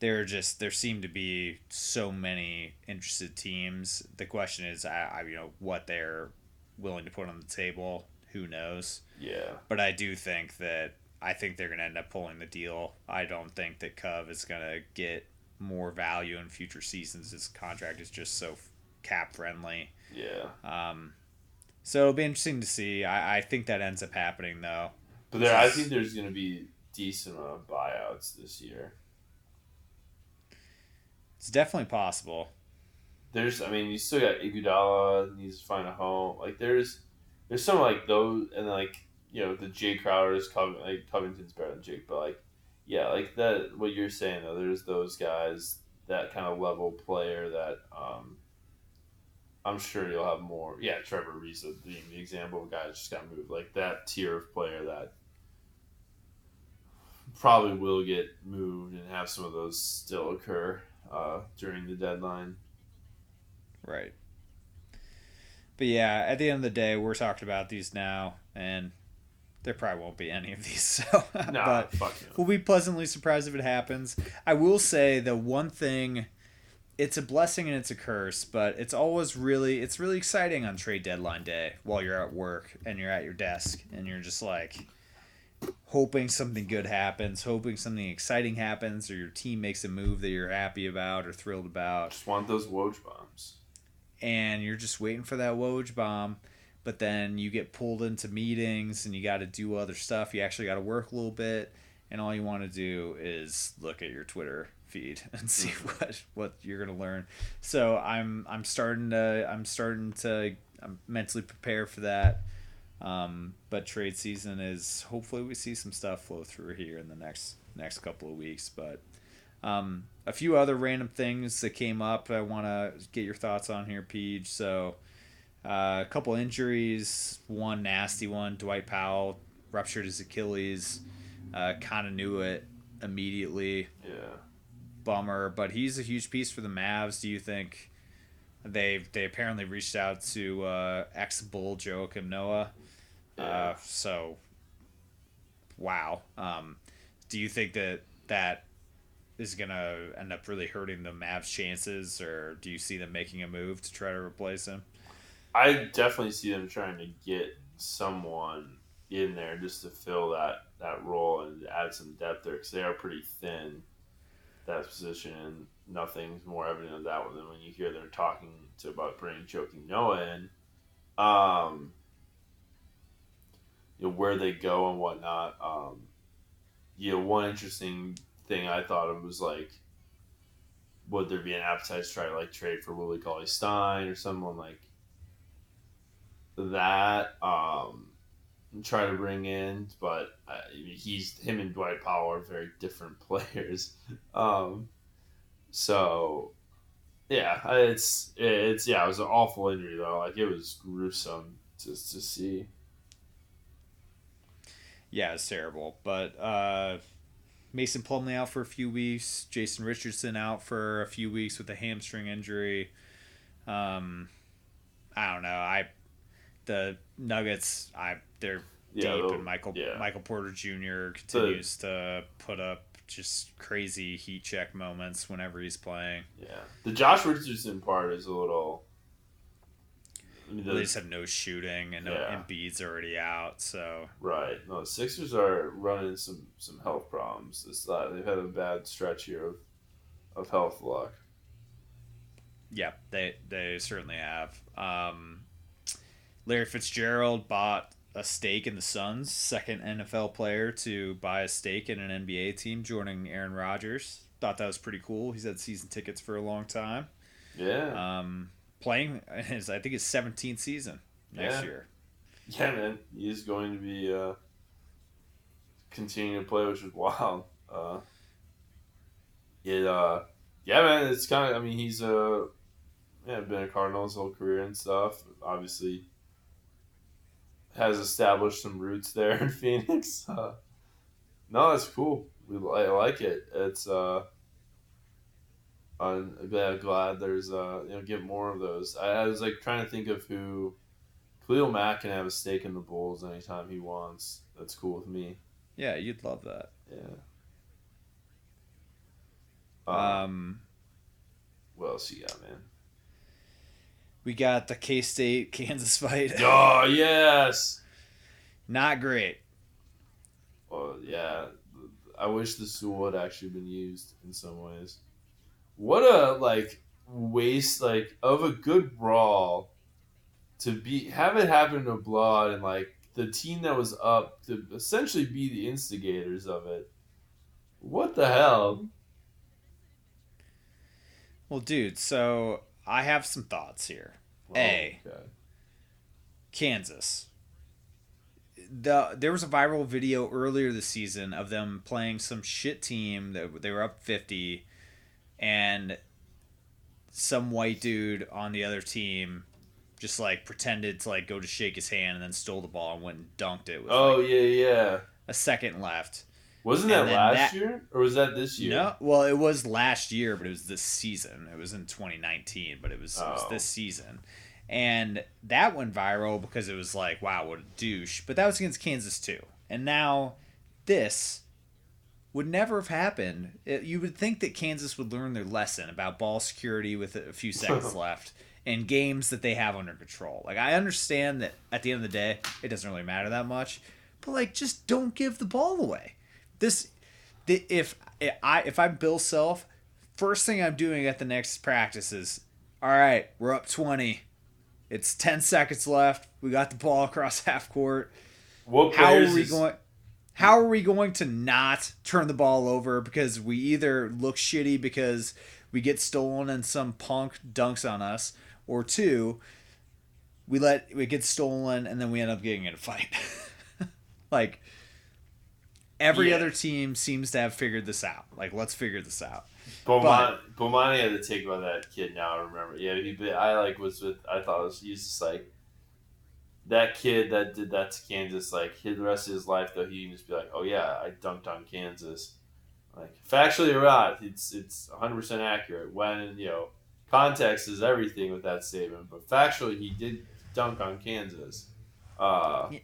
[0.00, 4.02] there are just there seem to be so many interested teams.
[4.16, 6.30] The question is, I, I you know what they're
[6.78, 8.08] willing to put on the table.
[8.34, 9.00] Who knows?
[9.18, 9.52] Yeah.
[9.68, 12.94] But I do think that I think they're going to end up pulling the deal.
[13.08, 15.24] I don't think that Cove is going to get
[15.58, 17.30] more value in future seasons.
[17.30, 18.56] His contract is just so
[19.04, 19.90] cap friendly.
[20.12, 20.48] Yeah.
[20.64, 21.14] Um,
[21.84, 23.04] so it'll be interesting to see.
[23.04, 24.90] I, I think that ends up happening though.
[25.30, 28.94] But there, I think there's going to be decent amount of buyouts this year.
[31.38, 32.48] It's definitely possible.
[33.32, 36.38] There's, I mean, you still got Iguodala needs to find a home.
[36.38, 37.00] Like there's,
[37.48, 38.96] there's some like those, and like
[39.32, 42.42] you know the Jae Crowder's Cov- like Covington's better than Jake, but like
[42.86, 43.76] yeah, like that.
[43.76, 48.36] What you're saying though, there's those guys that kind of level player that um,
[49.64, 50.76] I'm sure you'll have more.
[50.80, 54.06] Yeah, Trevor Ariza being the example of a guy that just got moved, like that
[54.06, 55.12] tier of player that
[57.38, 60.80] probably will get moved and have some of those still occur
[61.10, 62.56] uh, during the deadline.
[63.86, 64.12] Right.
[65.76, 68.92] But yeah, at the end of the day, we're talking about these now, and
[69.64, 71.04] there probably won't be any of these.
[71.12, 74.16] So, Nah, but we'll be pleasantly surprised if it happens.
[74.46, 76.26] I will say the one thing,
[76.96, 80.76] it's a blessing and it's a curse, but it's always really, it's really exciting on
[80.76, 84.42] trade deadline day while you're at work and you're at your desk and you're just
[84.42, 84.86] like
[85.86, 90.28] hoping something good happens, hoping something exciting happens, or your team makes a move that
[90.28, 93.54] you're happy about or thrilled about Just want those Woj bombs.
[94.22, 96.36] And you're just waiting for that Woj bomb,
[96.82, 100.34] but then you get pulled into meetings and you got to do other stuff.
[100.34, 101.72] You actually got to work a little bit,
[102.10, 106.22] and all you want to do is look at your Twitter feed and see what
[106.34, 107.26] what you're gonna learn.
[107.60, 112.42] So I'm I'm starting to I'm starting to I'm mentally prepare for that.
[113.00, 117.16] Um, but trade season is hopefully we see some stuff flow through here in the
[117.16, 118.68] next next couple of weeks.
[118.68, 119.02] But
[119.64, 123.68] um, a few other random things that came up I want to get your thoughts
[123.70, 124.46] on here, Peej.
[124.46, 124.94] So
[125.64, 128.56] uh, a couple injuries, one nasty one.
[128.56, 129.40] Dwight Powell
[129.72, 131.00] ruptured his Achilles.
[131.52, 132.64] Uh, kind of knew it
[133.02, 133.88] immediately.
[134.06, 134.14] Yeah.
[135.04, 137.20] Bummer, but he's a huge piece for the Mavs.
[137.20, 137.90] Do you think
[138.64, 142.70] they they apparently reached out to uh, ex Bull Joakim Noah?
[143.38, 143.76] Uh, Yeah.
[143.82, 144.36] so,
[145.76, 146.22] wow.
[146.38, 146.76] Um,
[147.28, 148.64] do you think that that
[149.38, 153.42] is gonna end up really hurting the Mavs' chances, or do you see them making
[153.42, 154.82] a move to try to replace him?
[155.54, 158.76] I definitely see them trying to get someone
[159.10, 162.82] in there just to fill that, that role and add some depth there because they
[162.82, 163.82] are pretty thin
[164.66, 168.88] that position and nothing's more evident of that than when you hear they're talking to
[168.88, 170.50] about bringing Joakim Noah in.
[171.16, 171.92] Um,
[173.98, 175.56] you know, where they go and whatnot.
[175.62, 176.02] Um,
[176.96, 179.70] you know, one interesting thing I thought of was like,
[181.10, 184.14] would there be an appetite to try to like trade for Willie Cauley Stein or
[184.14, 184.80] someone like
[186.56, 187.34] that?
[187.42, 188.06] Um,
[188.82, 193.92] try to bring in, but uh, he's him and Dwight Powell are very different players.
[194.34, 194.88] Um,
[195.70, 196.52] so
[197.28, 200.18] yeah, it's it's yeah, it was an awful injury though.
[200.18, 202.66] Like it was gruesome just to see.
[205.10, 205.98] Yeah, it's terrible.
[206.02, 206.98] But uh,
[207.74, 209.46] Mason Plumlee out for a few weeks.
[209.50, 212.90] Jason Richardson out for a few weeks with a hamstring injury.
[213.66, 214.28] Um,
[215.16, 215.48] I don't know.
[215.48, 215.88] I
[216.66, 217.90] the Nuggets.
[217.96, 218.62] I they're
[218.94, 219.96] Yeah, deep, and Michael yeah.
[219.98, 221.10] Michael Porter Jr.
[221.10, 226.22] continues to put up just crazy heat check moments whenever he's playing.
[226.40, 228.84] Yeah, the Josh Richardson part is a little.
[230.48, 232.42] I mean, They just have no shooting, and no Yeah.
[232.42, 233.60] Embiid's already out.
[233.60, 234.58] So right.
[234.68, 237.66] No, the Sixers are running some some health problems.
[237.68, 239.56] It's not, they've had a bad stretch here of
[240.36, 241.12] of health luck.
[242.72, 244.60] Yeah, they they certainly have.
[244.76, 245.42] Um,
[246.46, 251.88] Larry Fitzgerald bought a stake in the Suns, second NFL player to buy a stake
[251.88, 254.20] in an NBA team, joining Aaron Rodgers.
[254.40, 255.32] Thought that was pretty cool.
[255.32, 257.08] He's had season tickets for a long time.
[257.56, 258.50] Yeah, Um,
[258.84, 261.00] playing his, I think his seventeenth season
[261.32, 261.62] next Yeah.
[261.62, 261.88] year.
[262.46, 262.98] yeah, man.
[263.16, 264.34] He's going to be uh,
[265.90, 267.44] continuing to play, which is wild.
[267.72, 267.98] Uh,
[269.64, 270.20] it uh,
[270.64, 271.12] yeah, man.
[271.12, 271.60] It's kind of.
[271.62, 272.46] I mean, he's uh,
[273.26, 275.22] yeah, been a Cardinal his whole career and stuff.
[275.42, 276.04] Obviously,
[277.76, 280.28] has established some roots there in Phoenix.
[280.28, 280.52] Uh,
[281.50, 282.28] no, it's cool.
[282.48, 283.44] We I like it.
[283.54, 284.24] It's uh,
[286.00, 288.96] I'm glad, glad there's uh, you know, get more of those.
[288.96, 290.74] I, I was like trying to think of who.
[291.46, 294.40] Khalil Mack can have a stake in the Bulls anytime he wants.
[294.58, 295.36] That's cool with me.
[295.76, 296.70] Yeah, you'd love that.
[296.90, 297.16] Yeah.
[299.86, 300.60] Um, Um,
[301.76, 302.56] what else you got, man?
[304.24, 306.32] we got the K State Kansas fight.
[306.40, 307.82] Oh yes.
[308.66, 309.38] Not great.
[310.70, 311.46] Well, yeah.
[312.18, 314.98] I wish the stool had actually been used in some ways.
[315.76, 319.70] What a like waste like of a good brawl
[320.60, 324.44] to be have it happen in a blowout and like the team that was up
[324.46, 326.90] to essentially be the instigators of it.
[327.80, 328.88] What the hell?
[331.48, 334.14] Well, dude, so I have some thoughts here.
[334.54, 335.00] A.
[335.06, 335.18] Oh, okay.
[336.52, 337.26] Kansas.
[338.70, 343.32] The there was a viral video earlier this season of them playing some shit team
[343.34, 344.66] that they were up 50
[345.44, 345.98] and
[347.10, 349.44] some white dude on the other team
[350.00, 352.94] just like pretended to like go to shake his hand and then stole the ball
[352.94, 354.98] and went and dunked it with Oh like yeah, yeah.
[355.28, 356.24] a second left.
[356.64, 358.70] Wasn't that And then last that- year or was that this year?
[358.74, 361.48] No, well, it was last year, but it was this season.
[361.52, 363.50] It was in 2019, but it was, it was Oh.
[363.50, 364.20] this season.
[364.68, 368.22] And that went viral because it was like, wow, what a douche.
[368.26, 369.44] But that was against Kansas too.
[369.68, 370.34] And now
[370.86, 371.42] this
[372.34, 373.58] would never have happened.
[373.64, 377.32] It, you would think that Kansas would learn their lesson about ball security with a
[377.32, 378.32] few seconds left
[378.66, 380.42] and games that they have under control.
[380.44, 383.46] Like I understand that at the end of the day, it doesn't really matter that
[383.46, 383.80] much,
[384.20, 386.14] but like just don't give the ball away.
[386.58, 386.88] This
[387.46, 389.66] the, if eh, I if I'm Bill Self,
[390.16, 392.40] first thing I'm doing at the next practice is,
[392.82, 394.22] all right, we're up twenty.
[394.90, 396.28] It's ten seconds left.
[396.40, 398.10] We got the ball across half court.
[398.64, 399.74] What How are we is- going?
[400.34, 404.80] How are we going to not turn the ball over because we either look shitty
[404.80, 405.34] because
[405.70, 408.32] we get stolen and some punk dunks on us,
[408.66, 409.40] or two,
[410.48, 413.08] we let it get stolen and then we end up getting in a fight.
[414.30, 414.60] like
[416.00, 416.36] every Yeah.
[416.36, 418.24] other team seems to have figured this out.
[418.36, 419.46] Like let's figure this out.
[419.86, 422.36] Bomani, Bomani had to take about that kid now.
[422.38, 422.76] I remember.
[422.76, 423.16] Yeah, he.
[423.30, 424.16] I like was with.
[424.30, 425.50] I thought it was, he's just like
[426.66, 428.52] that kid that did that to Kansas.
[428.52, 430.98] Like his the rest of his life, though, he can just be like, "Oh yeah,
[431.02, 432.34] I dunked on Kansas."
[432.96, 435.92] Like factually or not, it's it's 100 percent accurate.
[435.92, 436.68] When you know
[437.10, 441.66] context is everything with that statement, but factually, he did dunk on Kansas.
[442.18, 442.78] Uh, Yeah.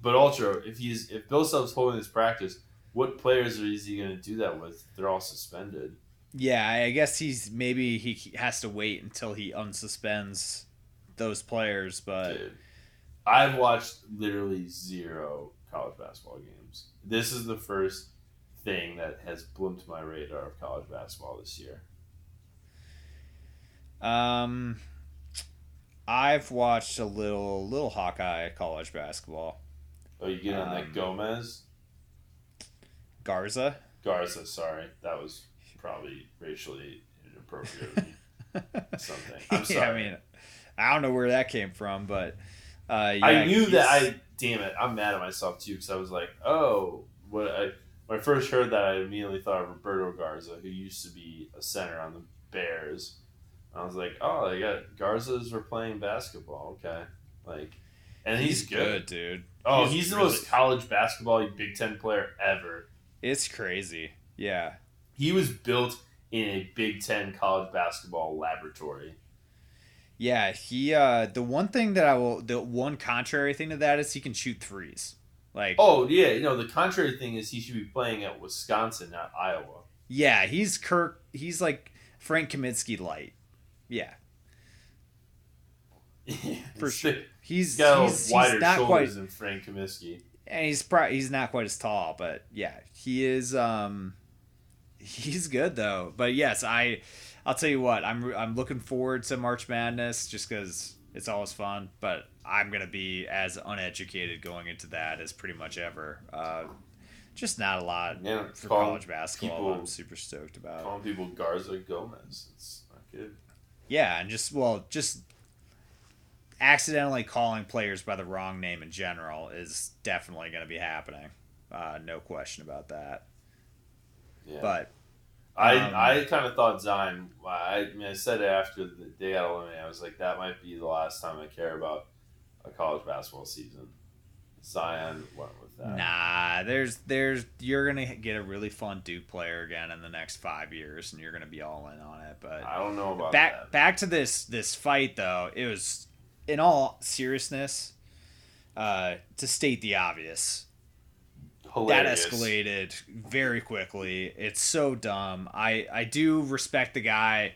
[0.00, 2.60] but ultra, if he's if Bill Self's holding his practice,
[2.92, 4.84] what players is he going to do that with?
[4.96, 5.96] They're all suspended.
[6.34, 10.64] Yeah, I guess he's maybe he has to wait until he unsuspends
[11.16, 12.58] those players, but Dude,
[13.26, 16.86] I've watched literally zero college basketball games.
[17.04, 18.08] This is the first
[18.64, 21.82] thing that has bloomed my radar of college basketball this year.
[24.00, 24.76] Um,
[26.06, 29.60] I've watched a little little Hawkeye college basketball.
[30.20, 31.62] Oh, you get on that Um, Gomez
[33.24, 33.76] Garza.
[34.04, 34.46] Garza?
[34.46, 35.46] Sorry, that was
[35.78, 37.02] probably racially
[37.32, 38.14] inappropriate.
[38.98, 39.42] Something.
[39.50, 39.80] I'm yeah, sorry.
[39.88, 40.16] I mean,
[40.78, 42.36] I don't know where that came from, but
[42.88, 43.86] uh, yeah, I knew that.
[43.88, 44.72] I damn it.
[44.80, 47.70] I'm mad at myself too because I was like, oh, what I
[48.06, 51.50] when I first heard that, I immediately thought of Roberto Garza, who used to be
[51.58, 53.16] a center on the Bears.
[53.74, 56.78] I was like, oh, they got Garza's were playing basketball.
[56.84, 57.02] Okay,
[57.46, 57.72] like,
[58.24, 59.06] and he's, good.
[59.06, 59.44] dude.
[59.64, 62.88] Oh, He's he's, the really- most college basketball Big Ten player ever.
[63.22, 64.12] It's crazy.
[64.36, 64.74] Yeah,
[65.12, 65.98] He was built
[66.30, 69.14] in a Big Ten college basketball laboratory.
[70.18, 70.52] Yeah.
[70.52, 74.12] He uh, the one thing that I will, the one contrary thing to that is
[74.12, 75.16] he can shoot threes.
[75.54, 79.10] Like, Oh yeah, you know the contrary thing is he should be playing at Wisconsin,
[79.10, 79.82] not Iowa.
[80.08, 81.22] yeah, he's Kirk.
[81.32, 83.32] He's like Frank Kaminsky light.
[83.88, 84.14] Yeah,
[86.78, 87.12] For sure.
[87.40, 90.22] he's He's got he's, wider he's not quite shoulders than Frank Kaminsky.
[90.46, 93.54] and he's pro- he's not quite as tall, but yeah, he is.
[93.54, 94.14] Um,
[94.98, 96.12] he's good though.
[96.16, 97.00] But yes, I,
[97.46, 101.52] I'll tell you what, I'm I'm looking forward to March Madness just because it's always
[101.52, 101.88] fun.
[102.00, 106.20] But I'm gonna be as uneducated going into that as pretty much ever.
[106.32, 106.64] Uh,
[107.34, 109.58] just not a lot Yeah, for college basketball.
[109.58, 110.82] people- I'm super stoked about.
[110.82, 112.48] Calling people Garza Gomez.
[112.54, 113.36] It's not good.
[113.88, 115.20] Yeah, and just well, just
[116.60, 121.28] accidentally calling players by the wrong name in general is definitely going to be happening.
[121.70, 123.26] Uh, no question about that.
[124.46, 124.60] Yeah.
[124.62, 124.90] But
[125.56, 127.30] I um, I kind of thought Zion.
[127.46, 129.82] I, I mean, I said after the, day got eliminated.
[129.82, 132.06] I was like, that might be the last time I care about
[132.64, 133.88] a college basketball season.
[134.62, 135.96] Zion went with that.
[135.96, 140.36] nah, there's there's you're gonna get a really fun Duke player again in the next
[140.36, 142.36] five years, and you're gonna be all in on it.
[142.40, 143.70] But I don't know about back that.
[143.70, 146.08] back to this this fight though, it was
[146.48, 147.92] in all seriousness.
[148.76, 150.65] Uh, to state the obvious,
[151.76, 152.24] Hilarious.
[152.24, 154.32] that escalated very quickly.
[154.36, 155.48] It's so dumb.
[155.52, 157.52] I I do respect the guy.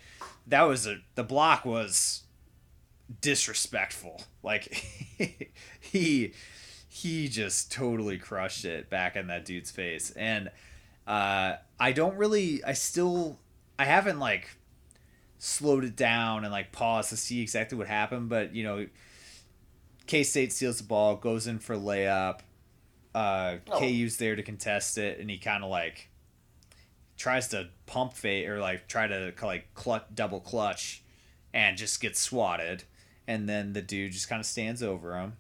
[0.46, 2.22] That was a the block was
[3.22, 4.22] disrespectful.
[4.42, 4.64] Like
[5.80, 6.34] he
[6.88, 10.10] he just totally crushed it back in that dude's face.
[10.10, 10.50] And
[11.06, 13.38] uh I don't really I still
[13.78, 14.50] I haven't like
[15.38, 18.86] slowed it down and like paused to see exactly what happened, but you know
[20.06, 22.40] K State steals the ball, goes in for layup.
[23.14, 23.78] Uh, Oh.
[23.80, 26.08] KU's there to contest it, and he kind of like
[27.16, 31.02] tries to pump fake or like try to like clutch, double clutch,
[31.52, 32.84] and just gets swatted.
[33.26, 35.36] And then the dude just kind of stands over him,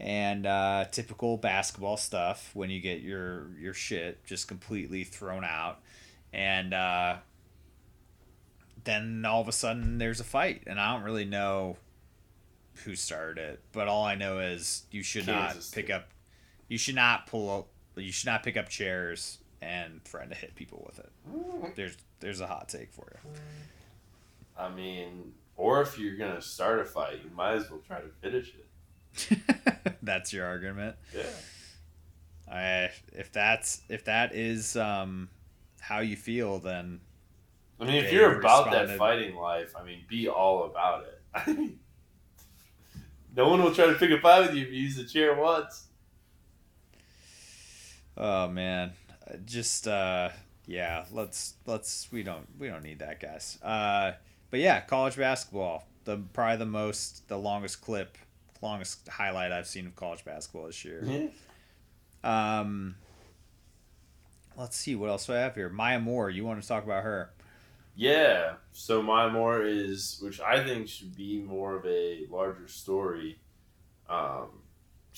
[0.00, 5.80] and uh, typical basketball stuff when you get your your shit just completely thrown out,
[6.32, 7.16] and uh,
[8.84, 11.76] then all of a sudden there's a fight, and I don't really know
[12.84, 16.08] who started it, but all I know is you should Kansas not pick up,
[16.68, 20.84] you should not pull you should not pick up chairs and threaten to hit people
[20.86, 21.76] with it.
[21.76, 23.30] There's there's a hot take for you.
[24.56, 28.08] I mean, or if you're gonna start a fight, you might as well try to
[28.20, 29.96] finish it.
[30.02, 30.96] that's your argument.
[31.14, 31.22] Yeah.
[32.50, 35.28] I if that's if that is um
[35.80, 37.00] how you feel, then
[37.80, 41.46] I mean, if you're about that fighting life, I mean, be all about it.
[43.36, 45.34] no one will try to pick a fight with you if you use the chair
[45.34, 45.87] once.
[48.18, 48.92] Oh man,
[49.26, 50.28] Uh, just uh
[50.66, 53.58] yeah, let's let's we don't we don't need that, guys.
[53.62, 54.12] Uh,
[54.50, 58.18] but yeah, college basketball, the probably the most the longest clip,
[58.60, 61.30] longest highlight I've seen of college basketball this year.
[62.22, 62.96] Um,
[64.56, 65.68] let's see what else do I have here.
[65.68, 67.30] Maya Moore, you want to talk about her?
[67.94, 68.54] Yeah.
[68.72, 73.38] So Maya Moore is, which I think should be more of a larger story.
[74.08, 74.62] Um,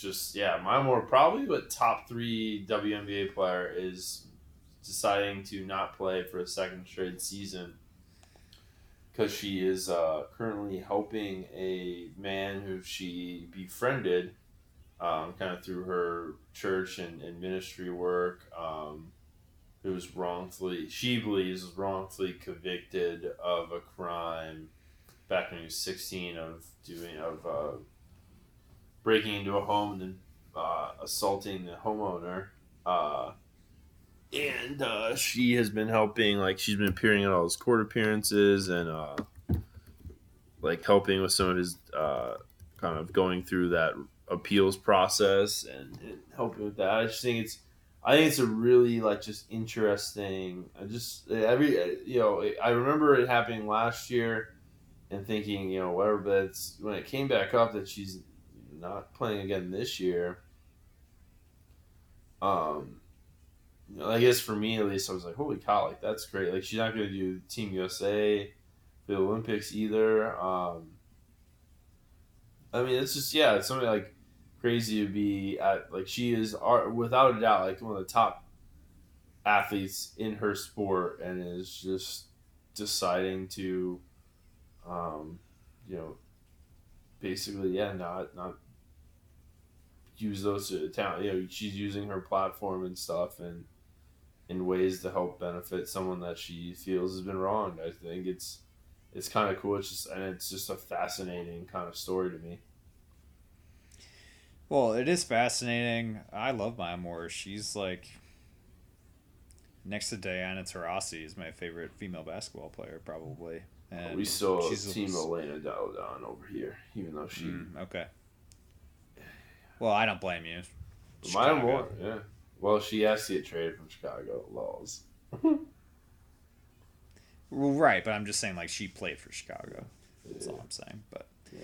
[0.00, 4.26] just yeah, Maya Moore probably but top three WNBA player is
[4.84, 7.74] deciding to not play for a second straight season
[9.12, 14.34] because she is uh, currently helping a man who she befriended,
[15.00, 18.50] um, kind of through her church and, and ministry work.
[18.58, 19.12] Um,
[19.82, 24.68] who was wrongfully, she believes, was wrongfully convicted of a crime
[25.28, 27.76] back when he was 16 of doing, of uh,
[29.02, 30.18] breaking into a home and
[30.54, 32.48] uh, assaulting the homeowner.
[32.84, 33.32] Uh,
[34.32, 38.68] and uh, she has been helping, like, she's been appearing at all his court appearances
[38.68, 39.16] and, uh,
[40.62, 42.34] like, helping with some of his, uh,
[42.76, 43.94] kind of going through that
[44.28, 46.90] appeals process and, and helping with that.
[46.90, 47.58] I just think it's,
[48.02, 50.64] I think it's a really like just interesting.
[50.80, 54.54] I just every you know I remember it happening last year,
[55.10, 56.16] and thinking you know whatever.
[56.18, 58.20] But when it came back up that she's
[58.80, 60.38] not playing again this year.
[62.42, 63.00] Um,
[64.02, 66.52] I guess for me at least, I was like, holy cow, like that's great.
[66.52, 68.52] Like she's not going to do Team USA,
[69.06, 70.38] for the Olympics either.
[70.40, 70.90] Um,
[72.72, 74.14] I mean, it's just yeah, it's something like
[74.60, 76.54] crazy to be at like she is
[76.92, 78.44] without a doubt like one of the top
[79.46, 82.26] athletes in her sport and is just
[82.74, 83.98] deciding to
[84.86, 85.38] um
[85.88, 86.16] you know
[87.20, 88.56] basically yeah not not
[90.20, 93.64] use those to talent you know she's using her platform and stuff and
[94.48, 98.60] in ways to help benefit someone that she feels has been wronged i think it's
[99.12, 102.38] it's kind of cool it's just and it's just a fascinating kind of story to
[102.38, 102.58] me
[104.68, 106.20] Well, it is fascinating.
[106.32, 107.28] I love Maya Moore.
[107.28, 108.06] She's like
[109.84, 113.62] next to Diana Taurasi is my favorite female basketball player, probably.
[113.90, 117.46] And we still she's a- team Elena Delle Donne over here, even though she.
[117.46, 118.06] Mm, okay.
[119.80, 120.62] Well, I don't blame you.
[121.24, 121.60] Chicago.
[121.60, 122.18] Moore, yeah.
[122.60, 124.44] Well, she has to get traded from Chicago.
[124.52, 125.00] Laws.
[127.50, 129.84] Well, right, but I'm just saying like she played for Chicago.
[130.24, 130.52] That's Yeah.
[130.52, 131.02] all I'm saying.
[131.10, 131.58] But Yeah.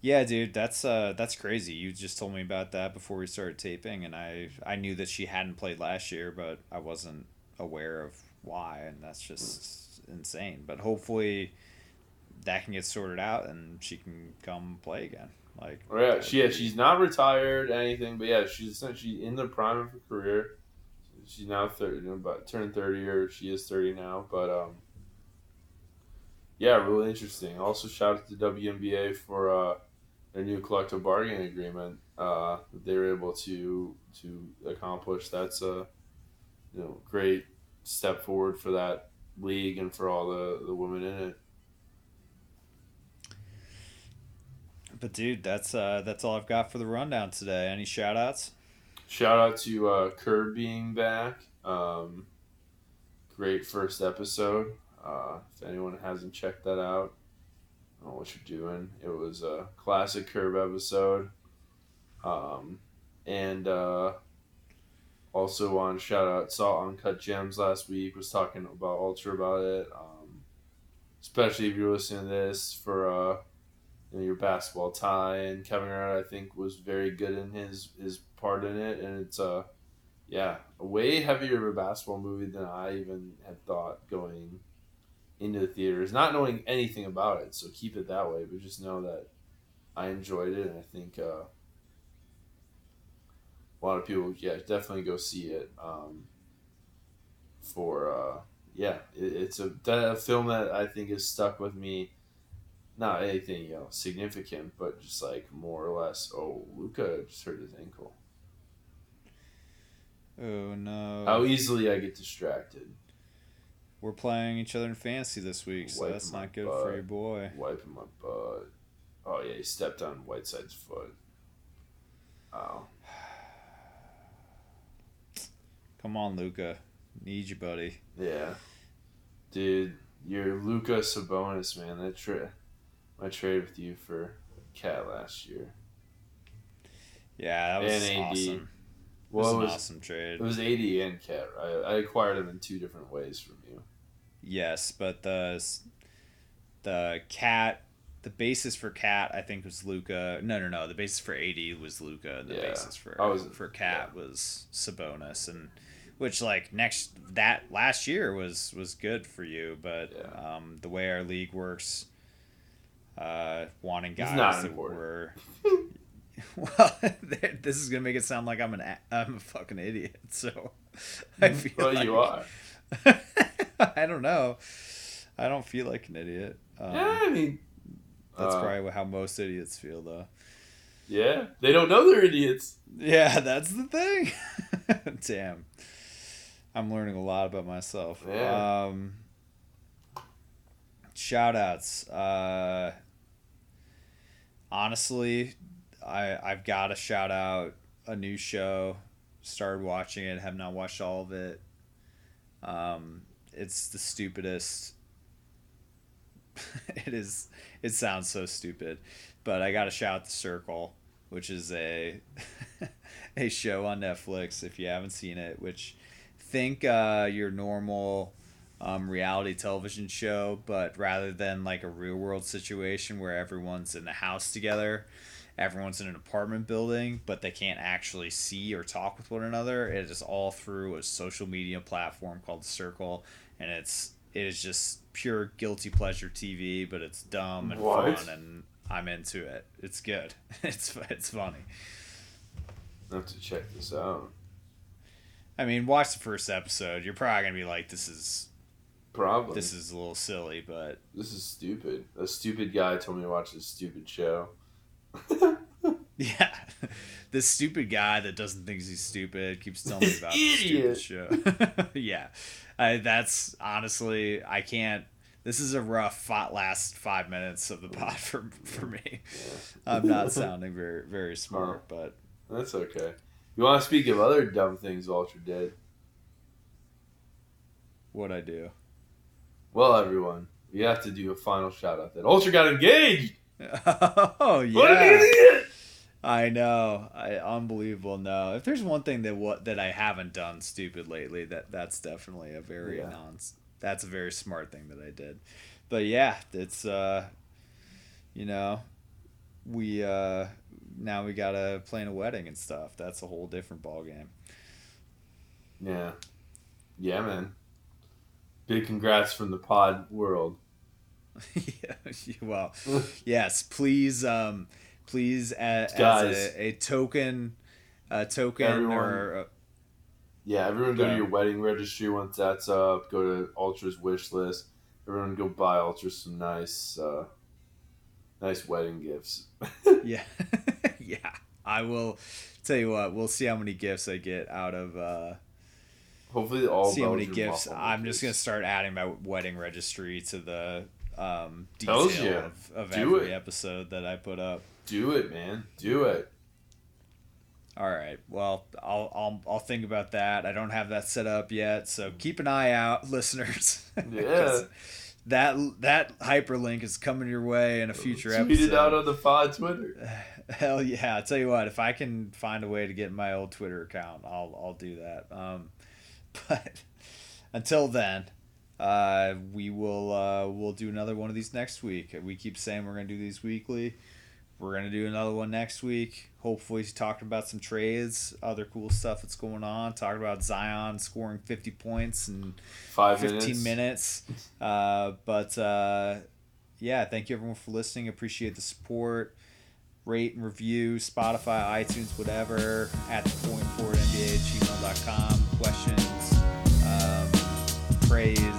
[0.00, 1.74] yeah, dude, that's uh that's crazy.
[1.74, 5.08] You just told me about that before we started taping, and I I knew that
[5.10, 7.26] she hadn't played last year, but I wasn't
[7.58, 10.64] aware of why, and that's just insane.
[10.66, 11.52] But hopefully
[12.44, 15.28] that can get sorted out and she can come play again.
[15.60, 19.46] Like Oh, yeah, she, yeah, she's not retired, anything, but yeah, she's essentially in the
[19.46, 20.58] prime of her career.
[21.26, 24.26] She's now thirty, about turned thirty, or she is thirty now.
[24.30, 24.76] But um,
[26.58, 27.58] yeah, really interesting.
[27.58, 29.74] Also, shout out to WNBA for uh,
[30.32, 35.28] their new collective bargaining agreement uh, that they were able to to accomplish.
[35.28, 35.86] That's a
[36.74, 37.46] you know great
[37.82, 41.38] step forward for that league and for all the the women in it.
[45.00, 47.68] But dude, that's uh that's all I've got for the rundown today.
[47.68, 48.52] Any shout outs?
[49.06, 51.40] Shout out to uh, Curb being back.
[51.64, 52.26] Um,
[53.36, 54.72] great first episode.
[55.02, 57.14] Uh, if anyone hasn't checked that out,
[58.00, 58.90] I don't know what you're doing.
[59.02, 61.30] It was a classic Curb episode.
[62.22, 62.80] Um,
[63.24, 64.12] and uh,
[65.32, 68.16] also to shout out saw Uncut Gems last week.
[68.16, 69.88] Was talking about Ultra about it.
[69.94, 70.42] Um,
[71.22, 73.36] especially if you're listening to this for uh,
[74.12, 75.36] you know, your basketball tie.
[75.36, 79.20] And Kevin Garnett, I think, was very good in his his part in it, and
[79.20, 79.64] it's uh,
[80.28, 84.60] yeah, a way heavier of a basketball movie than I even had thought going
[85.40, 87.54] into the theaters, not knowing anything about it.
[87.54, 89.26] So keep it that way, but just know that
[89.96, 91.44] I enjoyed it, and I think uh,
[93.82, 95.70] a lot of people, yeah, definitely go see it.
[95.82, 96.24] Um,
[97.62, 98.40] for uh,
[98.74, 102.10] yeah, it, it's a, a film that I think has stuck with me
[102.98, 106.32] not anything you know significant, but just like more or less.
[106.34, 108.12] Oh, Luka just hurt his ankle.
[110.40, 111.24] Oh no.
[111.26, 112.92] How easily I get distracted.
[114.00, 116.82] We're playing each other in fantasy this week, so Wiping that's not good butt.
[116.82, 117.50] for your boy.
[117.56, 118.68] Wiping my butt.
[119.26, 121.14] Oh yeah, he stepped on Whiteside's foot.
[122.52, 122.86] Oh.
[126.02, 126.76] Come on, Luka.
[127.24, 127.98] Need you, buddy.
[128.18, 128.54] Yeah.
[129.50, 129.96] Dude,
[130.26, 131.98] you're Luka Sabonis, man.
[131.98, 132.52] That tra-
[133.20, 134.32] my trade with you for
[134.74, 135.72] Cat last year.
[137.36, 138.32] Yeah, that was And AD.
[138.32, 138.68] awesome.
[139.30, 140.34] Well, it it was was an awesome trade.
[140.34, 141.48] it was AD and Cat.
[141.60, 143.82] I, I acquired them in two different ways from you.
[144.42, 145.62] Yes, but the
[146.82, 147.82] the cat,
[148.22, 150.40] the basis for cat, I think was Luka.
[150.42, 150.86] No, no, no.
[150.86, 152.44] The basis for AD was Luka.
[152.46, 155.68] The Yeah, basis for was- for cat was Sabonis, and
[156.18, 160.56] which like next that last year was was good for you, but Yeah.
[160.56, 162.06] um, the way our league works,
[163.18, 165.34] uh, wanting guys that were.
[166.56, 166.96] Well,
[167.62, 170.16] this is gonna make it sound like I'm an a- I'm a fucking idiot.
[170.30, 170.70] So
[171.42, 172.44] I feel Well, like you are.
[173.80, 174.56] I don't know.
[175.36, 176.58] I don't feel like an idiot.
[176.80, 177.58] Um, yeah, I mean,
[178.38, 180.26] That's uh, probably how most idiots feel, though.
[181.08, 182.76] Yeah, they don't know they're idiots.
[182.96, 184.32] Yeah, that's the thing.
[185.26, 185.64] Damn.
[186.74, 188.22] I'm learning a lot about myself.
[188.28, 188.84] Yeah.
[188.86, 189.14] Um,
[191.14, 192.08] shout outs.
[192.08, 192.92] Uh,
[194.70, 195.54] honestly,
[196.04, 197.74] I, I've got to shout out
[198.06, 198.96] a new show.
[199.42, 201.60] Started watching it, have not watched all of it.
[202.62, 204.94] Um, it's the stupidest.
[206.88, 207.48] it is.
[207.82, 208.98] It sounds so stupid,
[209.44, 210.94] but I got to shout out the Circle,
[211.30, 212.20] which is a
[213.36, 214.62] a show on Netflix.
[214.64, 215.96] If you haven't seen it, which
[216.38, 218.34] think uh, your normal
[218.80, 224.04] um, reality television show, but rather than like a real world situation where everyone's in
[224.04, 225.06] the house together,
[225.58, 229.88] everyone's in an apartment building, but they can't actually see or talk with one another.
[229.88, 233.24] It is all through a social media platform called Circle,
[233.58, 238.18] and it's it is just pure guilty pleasure TV, but it's dumb and What?
[238.20, 239.64] fun, and I'm into it.
[239.82, 240.34] It's good.
[240.62, 241.64] It's it's funny.
[243.10, 244.30] I have to check this out.
[245.58, 247.04] I mean, watch the first episode.
[247.04, 248.48] You're probably gonna be like, "This is
[249.18, 249.54] Probably.
[249.54, 252.04] this is a little silly," but This is stupid.
[252.18, 254.50] A stupid guy told me to watch this stupid show.
[256.16, 256.54] yeah,
[257.30, 261.86] this stupid guy that doesn't think he's stupid keeps telling me about this stupid show.
[261.94, 262.28] yeah,
[262.78, 265.04] I, that's honestly, I can't.
[265.44, 269.20] This is a rough last five minutes of the pod for for me.
[269.86, 272.14] I'm not sounding very very smart, but
[272.50, 273.14] That's okay.
[273.56, 275.72] You want to speak of other dumb things Ultra did?
[278.12, 278.70] what I do.
[279.78, 283.34] Well, everyone, we have to do a final shout out that Ultra got engaged.
[283.60, 284.74] oh yeah.
[284.74, 285.66] What an idiot!
[286.24, 288.18] I know, I unbelievable.
[288.18, 292.00] No, if there's one thing that what that I haven't done stupid lately, that that's
[292.00, 293.10] definitely a very Yeah.
[293.10, 293.54] nonce.
[293.78, 295.38] That's a very smart thing that I did.
[295.88, 297.26] But yeah, it's uh,
[298.34, 298.80] you know,
[299.64, 300.46] we uh
[300.98, 302.96] now we gotta plan a wedding and stuff.
[302.96, 304.28] That's a whole different ball game.
[305.80, 306.10] Yeah,
[306.98, 307.54] yeah, man.
[308.68, 310.56] Big congrats from the pod world.
[311.54, 311.94] yeah,
[312.42, 312.72] well,
[313.24, 314.68] yes, please, um,
[315.06, 316.36] please, as, Guys.
[316.36, 317.56] as a, a token,
[318.10, 318.96] a token Everyone.
[318.96, 319.36] or.
[319.38, 319.44] uh,
[320.44, 321.10] Yeah, everyone go Yeah.
[321.10, 323.10] to your wedding registry once that's up.
[323.10, 324.66] Go to Ultra's wish list.
[325.06, 327.24] Everyone go buy Ultra some nice, uh,
[328.42, 329.46] nice wedding gifts.
[330.04, 330.22] Yeah,
[331.00, 331.32] yeah.
[331.66, 332.18] I will
[332.64, 333.14] tell you what.
[333.14, 334.96] We'll see how many gifts I get out of.
[334.96, 335.34] Uh,
[336.32, 337.66] Hopefully, all see how many gifts.
[337.74, 340.84] I'm just gonna start adding my wedding registry to the
[341.16, 342.30] um, detail yeah.
[342.46, 343.34] of, of Do every it.
[343.34, 344.62] episode that I put up.
[344.86, 345.64] do it, man.
[345.78, 346.30] Do it.
[347.76, 348.18] All right.
[348.28, 350.44] Well, I'll I'll I'll think about that.
[350.44, 353.88] I don't have that set up yet, so keep an eye out, listeners.
[354.12, 354.62] Yeah.
[355.26, 358.72] that that hyperlink is coming your way in a future Tweet episode.
[358.72, 359.94] it out on the pod Twitter.
[360.50, 361.16] Hell yeah!
[361.16, 361.68] I'll tell you what.
[361.68, 364.96] If I can find a way to get my old Twitter account, I'll I'll do
[364.96, 365.26] that.
[365.30, 365.68] Um,
[366.48, 366.82] but
[367.52, 368.26] until then,
[368.78, 372.14] uh, we will uh, we'll do another one of these next week.
[372.22, 373.94] We keep saying we're gonna do these weekly.
[374.58, 376.30] We're gonna do another one next week.
[376.40, 379.94] Hopefully, he's talking about some trades, other cool stuff that's going on.
[379.94, 382.54] Talking about Zion scoring fifty points in
[382.90, 383.64] Five 15 minutes.
[384.28, 384.48] minutes.
[384.60, 386.16] Uh, but uh,
[386.80, 388.08] yeah, thank you everyone for listening.
[388.08, 389.36] Appreciate the support
[390.08, 395.42] rate and review Spotify, iTunes, whatever, at the point forward NBA at gmail.com.
[395.58, 396.34] Questions,
[396.84, 398.57] um, praise